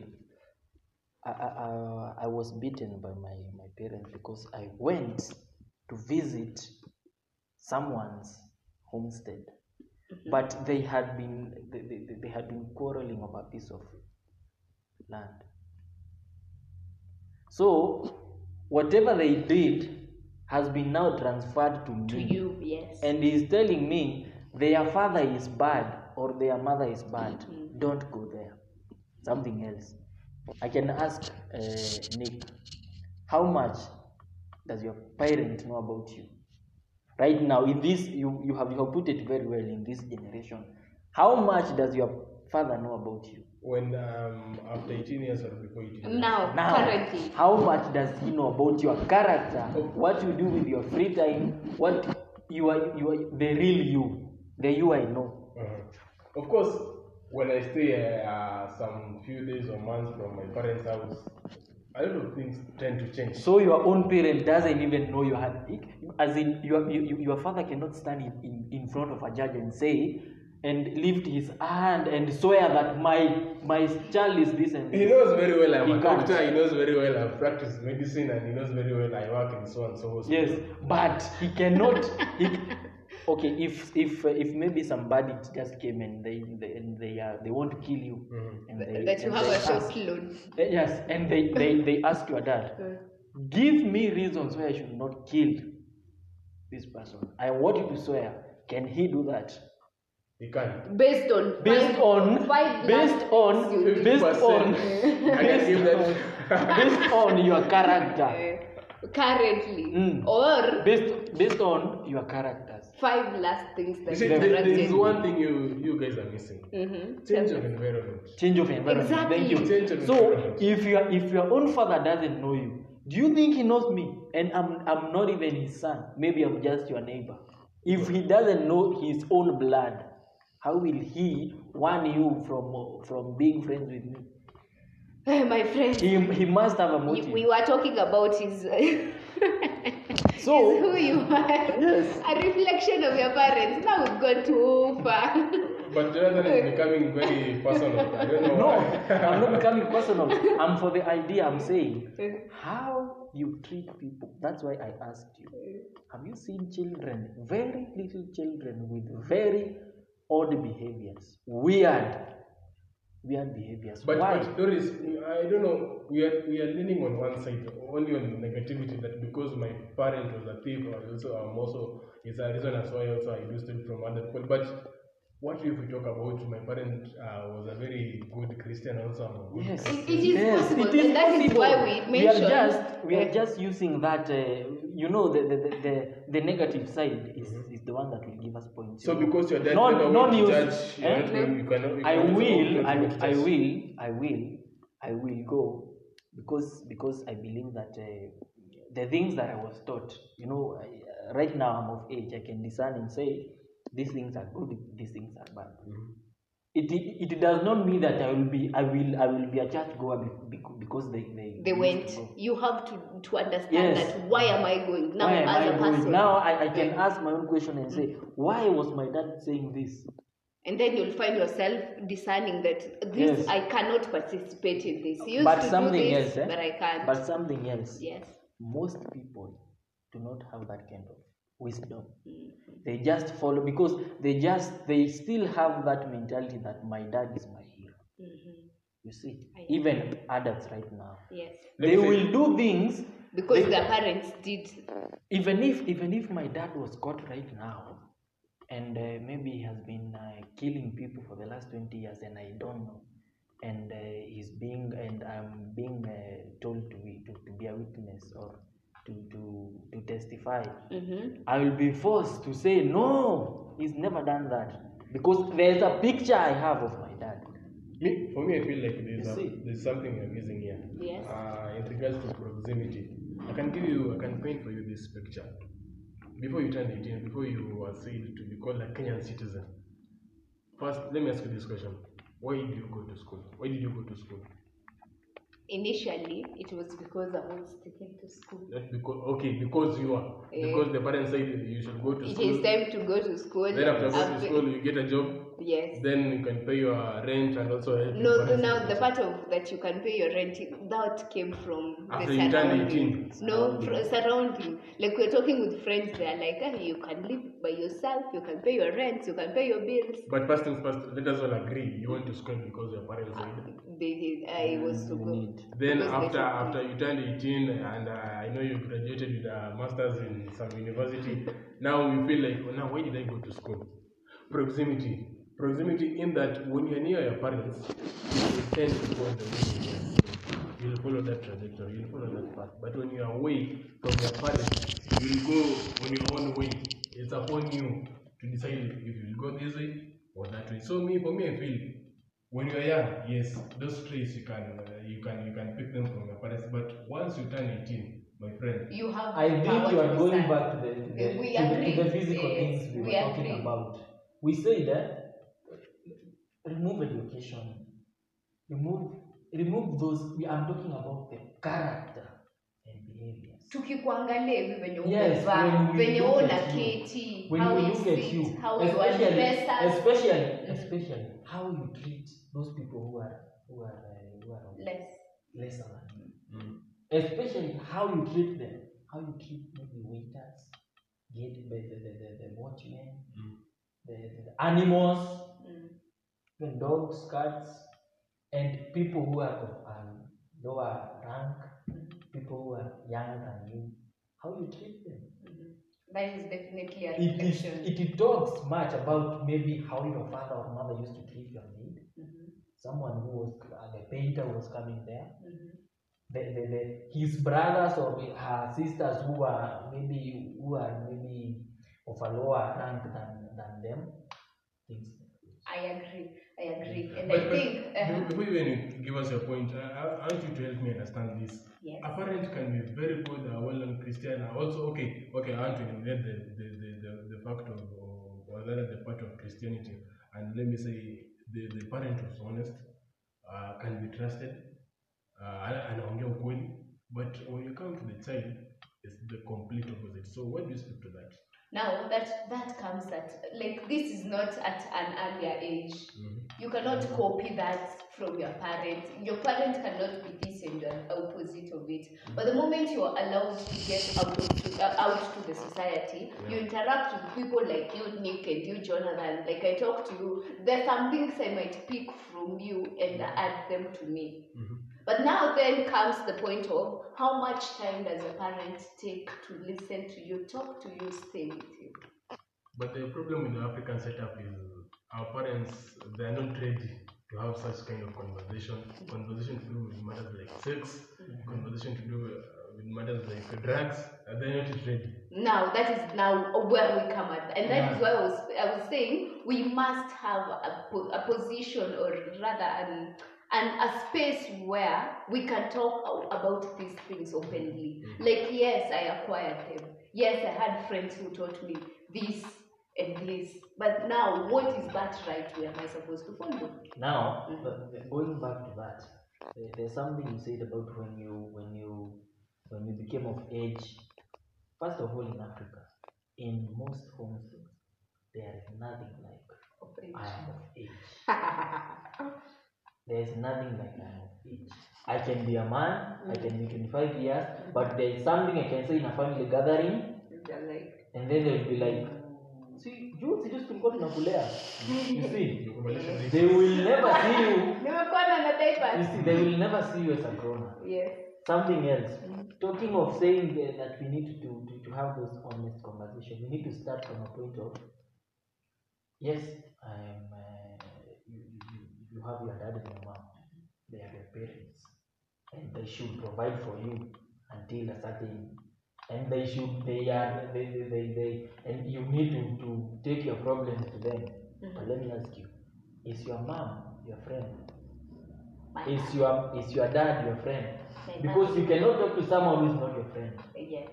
[1.25, 5.33] I, I, I, was beaten by my, my parents because I went
[5.89, 6.59] to visit
[7.57, 8.39] someone's
[8.85, 9.45] homestead.
[10.29, 13.81] But they had been they, they, they had been quarreling over a piece of
[15.09, 15.43] land.
[17.49, 18.19] So
[18.69, 20.07] whatever they did
[20.45, 22.07] has been now transferred to me.
[22.07, 22.99] To you, yes.
[23.01, 27.39] And he's telling me their father is bad or their mother is bad.
[27.39, 27.79] Mm-hmm.
[27.79, 28.57] Don't go there.
[29.23, 29.93] Something else.
[30.61, 31.57] I can ask uh,
[32.17, 32.43] Nick,
[33.25, 33.77] how much
[34.67, 36.25] does your parent know about you?
[37.17, 39.99] Right now, in this, you, you have you have put it very well in this
[39.99, 40.63] generation.
[41.11, 43.43] How much does your father know about you?
[43.65, 47.29] when um, after 18 years or before 18 years now, Now, currently.
[47.33, 49.61] how much does he know about your character?
[49.95, 51.53] What you do with your free time?
[51.77, 52.05] What
[52.49, 55.53] you are, you are the real you, the you I know.
[55.57, 56.41] Uh-huh.
[56.41, 56.75] Of course,
[57.33, 61.17] when I stay uh, some few days or months from my parents' house,
[61.95, 63.35] a lot of things tend to change.
[63.37, 65.55] So your own parent doesn't even know you had,
[66.19, 69.55] as in your you, your father cannot stand in, in, in front of a judge
[69.55, 70.21] and say
[70.63, 73.19] and lift his hand and swear that my
[73.63, 76.29] my child is this and He knows very well I'm He a can't.
[76.29, 79.65] he knows very well I've practiced medicine, and he knows very well I work in
[79.67, 80.39] so and so hospital.
[80.39, 82.05] Yes, but he cannot.
[82.37, 82.47] He,
[83.27, 87.33] okay, if if uh, if maybe somebody just came and they they and they uh,
[87.43, 88.69] they want to kill you, Mhm.
[88.69, 90.37] and they, that you and have they a short loan.
[90.57, 92.99] Yes, and they, they, they ask your dad,
[93.49, 95.53] give me reasons why I should not kill
[96.71, 97.19] this person.
[97.39, 98.33] I want you to swear.
[98.67, 99.57] Can he do that?
[100.39, 100.97] He can't.
[100.97, 105.83] Based on Based five- on five based on things you based on I can give
[105.85, 106.77] that.
[106.77, 108.29] based on your character.
[109.13, 110.25] Currently Mm.
[110.25, 112.72] or Based based on your characters.
[113.05, 115.53] Five last things that You see, there, there is one thing you
[115.87, 116.59] you guys are missing.
[116.81, 117.03] Mhm.
[117.29, 118.21] Change of environment.
[118.43, 119.09] Change of environment.
[119.09, 119.37] Exactly.
[119.37, 119.59] Thank you.
[119.71, 120.61] Change of So environment.
[120.71, 122.69] if your if your own father doesn't know you,
[123.07, 124.05] do you think he knows me?
[124.33, 126.03] And I'm I'm not even his son.
[126.25, 127.37] Maybe I'm just your neighbor.
[127.85, 130.05] If he doesn't know his own blood,
[130.59, 131.27] how will he
[131.85, 132.71] warn you from
[133.09, 134.21] from being friends with me?
[135.25, 137.29] Eh, my friend He, he must have a motive.
[137.31, 138.65] we were talking about his
[140.39, 141.47] So- is who you are
[141.79, 142.19] Yes.
[142.29, 147.61] a reflection of your parents now we've gone too far But Jonathan is becoming very
[147.63, 147.99] personal.
[148.15, 149.15] I don't know no, why.
[149.15, 150.27] I'm not becoming personal.
[150.59, 151.45] I'm for the idea.
[151.45, 152.39] I'm saying uh-huh.
[152.63, 154.33] how you treat people.
[154.41, 155.47] That's why I asked you.
[155.47, 156.17] Uh-huh.
[156.17, 159.77] Have you seen children, very little children with very
[160.31, 162.17] odd behaviors, weird,
[163.23, 164.03] weird behaviors?
[164.05, 164.37] But, why?
[164.37, 164.89] but Doris,
[165.27, 166.01] I don't know.
[166.09, 169.01] We are we are leaning on one side, only on negativity.
[169.01, 172.91] That because my parent was a thief, I also I'm also is a reason as
[172.91, 174.43] why also I do steal from other people.
[174.47, 174.65] But
[175.39, 179.41] what if we talk about my parent uh, was a very good Christian, also I'm
[179.41, 181.59] a good Yes, It- it is yes, possible, it is and that is possible.
[181.59, 182.45] why we mentioned.
[182.45, 184.29] We are just we are just using that.
[184.29, 185.95] Uh, you know, the the, the the
[186.29, 189.03] the negative side is, is the one that will give us points.
[189.05, 190.75] So because your dad non never non went to use.
[190.75, 191.19] church, you eh?
[191.21, 192.93] don't know- you cannot- you I will, I,
[193.29, 193.67] I will,
[193.97, 194.43] I will,
[195.01, 195.93] I will go
[196.35, 198.29] because because I believe that uh,
[198.93, 202.33] the things that I was taught, you know, I, uh, right now I'm of age,
[202.33, 203.47] I can discern and say
[203.93, 205.73] these things are good, these things are bad.
[206.75, 209.59] It, it, it does not mean that I will be I will I will be
[209.59, 212.99] a church goer be- be- because they they, they went you have to
[213.29, 214.13] to understand Yes.
[214.13, 215.93] that why am i going now Why am as I a going?
[215.95, 219.43] person Now I, I can ask my own question and say, why was my dad
[219.45, 220.07] saying this?
[220.65, 222.79] and then you'll find yourself discerning that
[223.13, 223.47] this Yes.
[223.47, 226.47] i cannot participate in this you but something this else, eh?
[226.47, 227.99] but i can't But something else.
[228.01, 228.25] yes
[228.59, 229.47] Most people
[230.13, 231.17] do not have that kind of
[231.59, 232.03] wisdom.
[232.85, 237.47] They just follow because they just they still have that mentality that my dad is
[237.47, 237.93] my hero.
[238.19, 238.53] Mhm.
[239.03, 241.53] You see, even adults right now, Yes.
[241.79, 244.69] They me say- will do things Because they- their parents did.
[245.29, 247.99] even if even if my dad was caught right now
[248.69, 252.37] and uh, maybe he has been uh, killing people for the last 20 years and
[252.37, 253.01] i don't know
[253.69, 253.95] and uh,
[254.33, 258.49] he's being and i'm being uh, told to be to, to be a witness or
[259.05, 259.41] to to
[259.93, 261.41] to testify Mm-hmm.
[261.47, 264.69] i will be forced to say no he's never done that
[265.13, 267.39] because there's a picture i have of my dad
[268.03, 270.79] Me, for me, I feel like there's, a, there's something you're missing here.
[271.09, 271.21] Yes.
[271.35, 273.03] Uh, in regards to proximity,
[273.49, 275.45] I can give you, I can paint for you this picture.
[276.45, 279.63] Before you turned 18, before you were said to be called a Kenyan citizen,
[280.81, 281.95] first, let me ask you this question.
[282.39, 283.39] Why did you go to school?
[283.57, 284.41] Why did you go to school?
[285.73, 288.59] Initially, it was because I was taken to school.
[288.69, 290.25] Not because, okay, because you are.
[290.53, 290.67] Eh.
[290.67, 292.49] Because the parents said you should go to It school.
[292.49, 293.73] It is time to go to school.
[293.73, 295.42] Then after going to school, you get a job.
[295.59, 295.99] Yes.
[296.01, 296.95] Then you can pay your
[297.25, 300.29] rent and also help No, the, now the part of that you can pay your
[300.33, 300.57] rent
[300.89, 302.51] that came from After the you turned
[302.91, 303.31] surrounding.
[303.31, 303.47] 18.
[303.47, 304.79] No, fr- surrounding.
[304.99, 308.59] Like we're talking with friends, they're like, ah, you can live by yourself, you can
[308.59, 310.19] pay your rent, you can pay your bills.
[310.29, 313.37] But first things first, let us all agree you went to school because your parents
[313.37, 313.73] said.
[313.99, 314.49] They did.
[314.49, 315.63] I was so good.
[315.77, 320.17] Then after after you turned 18 and uh, I know you graduated with a master's
[320.17, 321.47] in some university,
[321.79, 323.87] now you feel like, oh, now why did I go to school?
[324.51, 325.27] Proximity.
[325.63, 329.63] Proximity in that when you're near your parents, you tend to go the way
[330.83, 332.67] You'll follow that trajectory, you'll follow that path.
[332.81, 334.75] But when you're away from your parents,
[335.21, 335.61] you'll go
[336.03, 336.69] on your own way.
[337.15, 338.05] It's upon you
[338.41, 340.03] to decide if you'll go this way
[340.35, 340.81] or that way.
[340.81, 341.79] So me, for me, I feel
[342.49, 346.07] when you're young, yes, those traits you can uh, you can you can pick them
[346.07, 346.65] from your parents.
[346.69, 350.41] But once you turn 18, my friend, You have I the think you are going
[350.49, 353.61] back to the, the, We to, the, to the physical Yes, things we were talking
[353.61, 354.01] about.
[354.41, 355.22] We say that
[356.65, 357.85] remove education,
[358.69, 359.11] remove
[359.53, 360.35] remove those.
[360.37, 362.27] We are talking about the character
[362.85, 363.69] and behaviors.
[363.69, 367.75] tukikuangalia hivi venye Yes, umevaa when we venye look una at you, keti When how
[367.75, 372.29] we you look at you, how you especially, address us especially, especially how you treat
[372.53, 373.35] those people who are
[373.67, 375.09] who are uh, who are less
[375.53, 376.79] lesser than you.
[377.11, 378.75] Especially how you treat them,
[379.11, 380.57] how you treat maybe waiters,
[381.33, 383.07] get the the, the, the, the watchmen,
[383.37, 383.51] Mm.
[384.05, 385.52] the, the, the animals, mm.
[386.63, 387.69] Even dogs, cats,
[388.51, 390.29] and people who are of um,
[390.63, 391.57] lower rank,
[392.31, 393.91] people who are younger than you,
[394.41, 395.21] how you treat them.
[395.43, 395.75] Mhm.
[396.13, 400.73] that is definitely a It reflection it talks much about maybe how your father or
[400.73, 402.01] mother used to treat your maid.
[402.17, 405.27] Mhm, Someone who was uh, the painter was coming there.
[405.41, 405.77] mhm.
[406.29, 411.65] the, the, the, his brothers or her sisters who are maybe who are maybe
[412.07, 414.07] of a lower rank than, than them
[414.87, 415.09] things.
[415.67, 416.42] I agree.
[416.59, 417.11] I agree.
[417.17, 420.27] And but, I but think uh, before you even give us your point, I, I
[420.27, 421.59] want you to help me understand this.
[421.81, 421.99] yes.
[422.03, 424.41] A parent can be very good, uh, well-known Christian.
[424.43, 427.79] uh, Also, okay, okay, I want to eliminate the the, the, the, the fact of
[427.97, 429.97] or rather the part of Christianity,
[430.35, 430.97] and let me say
[431.51, 432.73] the, the parent was honest,
[433.51, 434.53] uh, can be trusted,
[435.41, 436.69] uh, ana- anaongea ukweli.
[437.11, 438.45] But when you come to the child,
[439.03, 440.27] it's the complete opposite.
[440.33, 441.31] So, what do you speak to that?
[441.73, 445.93] Now that that comes at like this is not at an earlier age.
[445.93, 446.61] Mm-hmm.
[446.61, 449.03] You cannot copy that from your parent.
[449.23, 452.13] Your parent cannot be this and the opposite of it.
[452.13, 452.35] Mm-hmm.
[452.35, 456.31] But the moment you are allowed to get out to, uh, out to the society,
[456.47, 459.43] you interact with people like you, Nick, and you, Jonathan.
[459.47, 463.67] Like I talk to you, there's some things I might pick from you and add
[463.67, 464.45] them to me.
[464.55, 464.75] Mm-hmm.
[465.05, 469.53] But now then comes the point of how much time does a parent take to
[469.67, 471.91] listen to you, talk to you, stay with you.
[472.77, 474.53] But the problem with the African setup is
[475.13, 476.89] our parents they are not ready
[477.31, 478.77] to have such kind of conversation.
[479.09, 480.99] Conversation to do with matters like sex,
[481.47, 483.97] conversation to do uh, with matters like drugs.
[484.39, 485.09] They're not ready.
[485.31, 488.65] Now that is now where we come at, and that is why I was I
[488.77, 492.09] was saying we must have a, po- a position or
[492.41, 493.15] rather an
[493.53, 498.03] and a space where we can talk about these things openly.
[498.03, 498.23] Mm-hmm.
[498.23, 499.89] Like yes, I acquired them.
[500.13, 501.75] Yes, I had friends who taught me
[502.13, 502.43] this
[502.97, 503.49] and this.
[503.77, 506.69] But now, what is that right way am I supposed to follow?
[506.97, 507.63] Now, mm-hmm.
[507.63, 509.03] the- going back to that,
[509.77, 512.19] there's something you said about when you when you
[512.69, 513.97] when you became of age.
[514.79, 515.83] First of all, in Africa,
[516.37, 517.53] in most homes,
[518.33, 520.89] there is nothing like I am of age.
[523.07, 524.69] There is nothing like I am of age.
[525.05, 528.69] I can be a man, I can be 25 years, but there is something I
[528.69, 530.21] can say in a family gathering.
[530.47, 532.07] They're like and then they'll be like
[532.77, 534.41] see juzi just tulikuwa tunakulea
[534.89, 535.19] you see
[536.31, 537.57] they will never see you
[538.97, 541.11] you see they will never see you as a grown up Yes.
[541.47, 542.11] something else
[542.59, 546.47] talking of saying uh, that we need to, to, to have those honest conversations we
[546.49, 547.71] need to start from a point of
[549.19, 549.43] yes
[549.83, 550.72] i'm uh, you,
[552.13, 553.21] you, have your dad and your mom
[553.91, 554.85] they are your parents
[555.53, 557.11] and they should provide for you
[557.51, 558.57] until a certain
[559.09, 561.31] and they should they are they they, they, they
[561.65, 562.69] and you need to, to
[563.03, 564.21] take your problems to them.
[564.21, 564.75] Mm-hmm.
[564.75, 565.45] But let me ask you
[566.05, 567.45] is your mom your friend?
[568.73, 570.65] My is your is your dad your friend?
[571.07, 573.33] My because you cannot talk to someone who is not your friend.
[573.55, 573.89] Yes.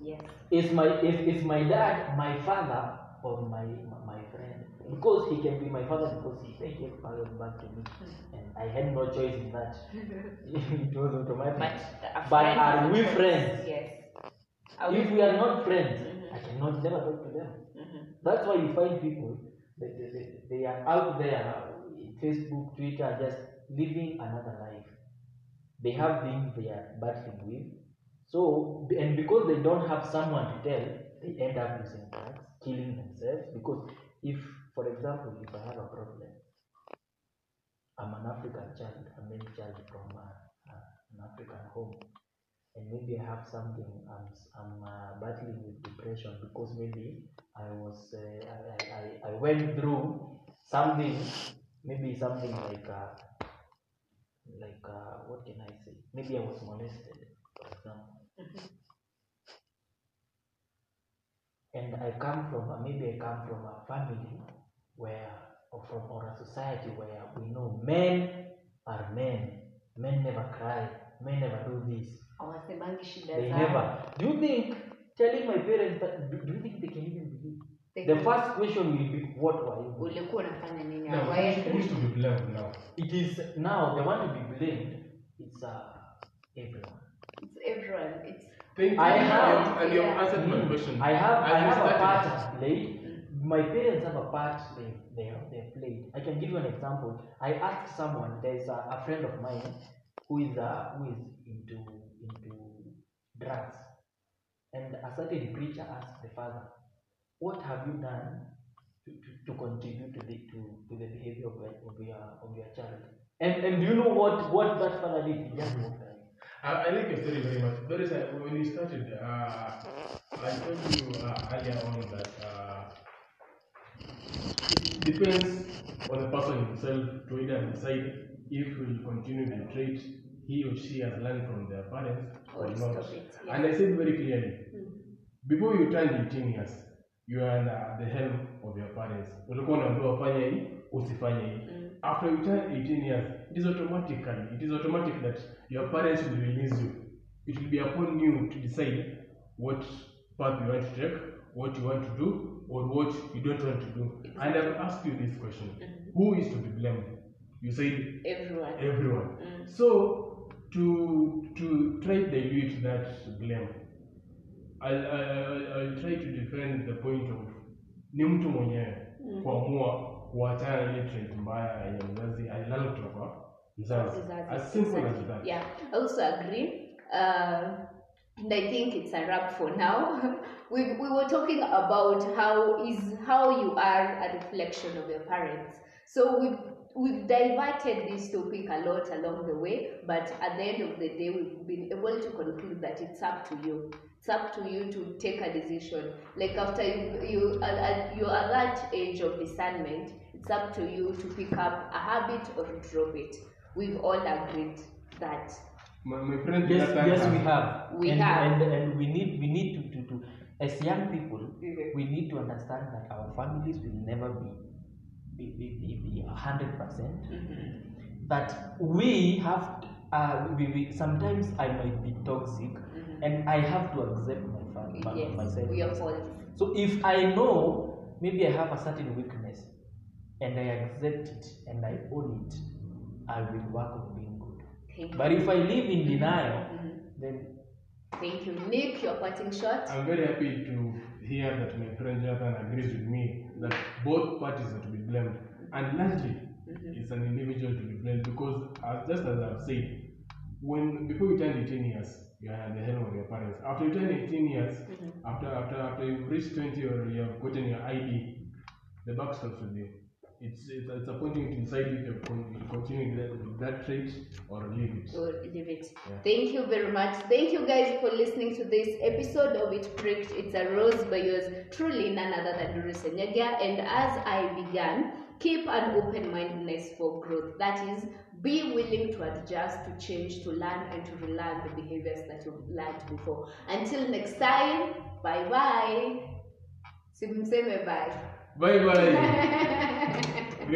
[0.00, 0.20] Yes.
[0.50, 3.64] is my is, is my dad my father or my
[4.06, 4.53] my friend
[4.94, 7.82] because he can be my father because he he gave father back to me
[8.32, 9.76] and i had no choice in that
[10.84, 13.66] it was automatic But, But are we friends?
[13.66, 13.90] Yes.
[14.78, 16.34] Are if we are not friends Mhm.
[16.36, 17.50] i cannot never talk to them
[17.82, 18.00] Mhm.
[18.28, 19.32] that's why you find people
[19.80, 21.44] that they, they, they are out there
[22.04, 23.40] in facebook twitter just
[23.80, 24.90] living another life
[25.86, 27.66] they have things they are battling with
[28.34, 28.42] so
[29.04, 30.84] and because they don't have someone to tell
[31.22, 33.82] they end up using drugs killing themselves because
[34.22, 34.38] if
[34.74, 36.30] for example if i have a problem
[38.00, 40.32] i'm an african child a male child from uh,
[40.72, 41.94] uh, an african home
[42.76, 44.26] and maybe I have something I'm,
[44.58, 47.24] I'm uh, battling with depression because maybe
[47.56, 48.58] I was uh, I,
[49.28, 51.16] I, I- went through something
[51.84, 53.08] maybe something like uh,
[54.60, 55.94] like uh, what can I say?
[56.14, 57.18] Maybe I was molested
[57.56, 58.22] for example.
[61.74, 64.40] And I come from a, maybe I come from a family
[64.96, 65.30] where
[65.72, 68.28] or from or a society where we know men
[68.86, 69.38] are men
[69.96, 70.88] men never cry
[71.24, 73.58] men never do this hawasemangi shida they zao.
[73.58, 73.82] never.
[74.18, 74.76] Do you think
[75.16, 76.30] telling my parents that?
[76.30, 77.60] Do, do you think they can even believe?
[77.94, 81.18] They The can- first question will be, "What were you?" doing?" ulikuwa unafanya nini Now,
[81.24, 82.72] Hawae- who is to be blamed now?
[82.96, 85.04] It is now the one to be blamed.
[85.38, 85.70] It's uh,
[86.56, 86.98] everyone.
[87.42, 88.44] it's everyone it's
[88.76, 89.00] Thank you.
[89.02, 91.02] I have- and you have answered my question.
[91.02, 91.98] I have As I we have a started.
[91.98, 92.93] part to play.
[93.44, 96.10] My parents have a part they they they played.
[96.14, 97.20] I can give you an example.
[97.40, 98.40] I asked someone.
[98.42, 99.74] There's a, a friend of mine
[100.28, 101.78] who is uh, who is into
[102.20, 102.54] into
[103.38, 103.76] drugs,
[104.72, 106.62] and a certain preacher asked the father,
[107.38, 108.46] "What have you done
[109.04, 112.56] to, to, to contribute to the to, to the behavior of, your- of your of
[112.56, 113.00] your child?"
[113.40, 115.38] And and do you know what what that father did?
[115.46, 116.16] He just walked away.
[116.62, 117.76] I, I like your story very much.
[117.88, 118.40] Very sad.
[118.40, 119.70] When you started, uh,
[120.42, 122.53] I told you uh, earlier on that uh,
[125.04, 125.46] depends
[126.10, 128.04] on the person himself to either decide
[128.50, 130.00] if he will continue the trait
[130.46, 132.22] he or she has learned from their parents
[132.56, 133.06] or oh, Or not.
[133.12, 133.54] yeah.
[133.54, 134.84] And I said very clearly, hmm.
[135.46, 136.70] before you turn 18 years,
[137.26, 139.32] you are under the helm of your parents.
[139.48, 141.58] Ulikuwa unaambiwa fanya hii, usifanye hii.
[141.58, 141.90] Hmm.
[142.02, 145.38] After you turn 18 years, it is automatically, it is automatic that
[145.68, 146.90] your parents will release you.
[147.46, 149.18] It will be upon you to decide
[149.58, 149.84] what
[150.38, 151.16] path you want to take,
[151.54, 154.22] what you want to do, or what you don't want to do.
[154.40, 156.10] And I've asked you this question: mm-hmm.
[156.14, 157.04] Who is to be blamed?
[157.60, 159.28] You said everyone everyone.
[159.42, 159.68] Mm.
[159.68, 163.68] So to to try to dilute that blame,
[164.80, 167.54] I'll, I'll, I'll try to defend the point of
[168.12, 169.42] ni mtu mwenyewe mm-hmm.
[169.42, 173.44] kuamua kuachana na ile trait mbaya yenye mzazi alilala kutoka.
[173.78, 175.46] Mzazi, As simple as that.
[175.46, 176.96] Yeah, I also agree.
[177.12, 177.68] Uh,
[178.36, 180.40] and I think it's a wrap for now.
[180.70, 185.78] we, we were talking about how is how you are a reflection of your parents.
[186.06, 186.58] So we've
[186.94, 191.08] we've diverted this topic a lot along the way, but at the end of the
[191.08, 193.90] day, we've been able to conclude that it's up to you.
[194.18, 196.12] It's up to you to take a decision.
[196.36, 200.82] Like after you you are at, you are that age of discernment, it's up to
[200.82, 203.36] you to pick up a habit or drop it.
[203.74, 204.80] We've all agreed
[205.20, 205.52] that
[206.04, 207.66] My, my friend Yes, Jonathan yes, has- we have.
[208.00, 208.52] We and, have.
[208.52, 210.22] and and we need we need to, to, to
[210.60, 211.94] as young people Mhm.
[211.94, 214.50] we need to understand that our families will never be
[215.36, 217.24] be be, be, be a hundred percent.
[218.28, 222.70] That we have to, uh, we, we sometimes I might be toxic
[223.22, 225.68] and I have to accept my family yes, myself.
[225.68, 226.30] we are faults.
[226.56, 229.64] So if I know maybe I have a certain weakness
[230.40, 232.54] and I accept it and I own it,
[233.28, 234.13] I will work on
[234.96, 235.10] being good.
[235.10, 235.18] Thank you.
[235.18, 236.88] But if I live in denial, mm-hmm.
[237.20, 237.54] then
[238.20, 238.52] Thank you.
[238.68, 239.90] Nick, your parting shot.
[239.90, 240.94] I'm very happy to
[241.26, 243.74] hear that my friend Jonathan agrees with me that
[244.04, 245.36] both parties are to be blamed.
[245.72, 246.36] And largely,
[246.68, 247.00] mm-hmm.
[247.00, 250.00] it's an individual to be blamed because, as, just as I've said,
[250.60, 253.60] when before you turn 18 years, you are at the helm of your parents.
[253.66, 255.26] After you turn 18 years, mm-hmm.
[255.26, 258.38] after after after you've reached 20 or you have gotten your ID,
[259.06, 259.88] the buck stops with you.
[260.46, 263.30] It's it's, it's a point you to decide if you con- you continue with that,
[263.44, 264.10] with that trait
[264.48, 265.14] or leave it.
[265.14, 265.86] or leave it.
[266.08, 266.18] Yeah.
[266.22, 267.14] Thank you very much.
[267.28, 270.30] Thank you guys for listening to this episode of It Pricked.
[270.32, 273.48] It's a rose by yours truly, none other than Doris Enyagia.
[273.62, 277.58] And as I began, keep an open mindedness for growth.
[277.58, 278.04] That is,
[278.42, 282.68] be willing to adjust, to change, to learn, and to relearn the behaviors that you've
[282.68, 283.48] learned before.
[283.68, 286.20] Until next time, bye bye.
[287.18, 288.33] Simseme bye.
[288.58, 289.12] वही बड़े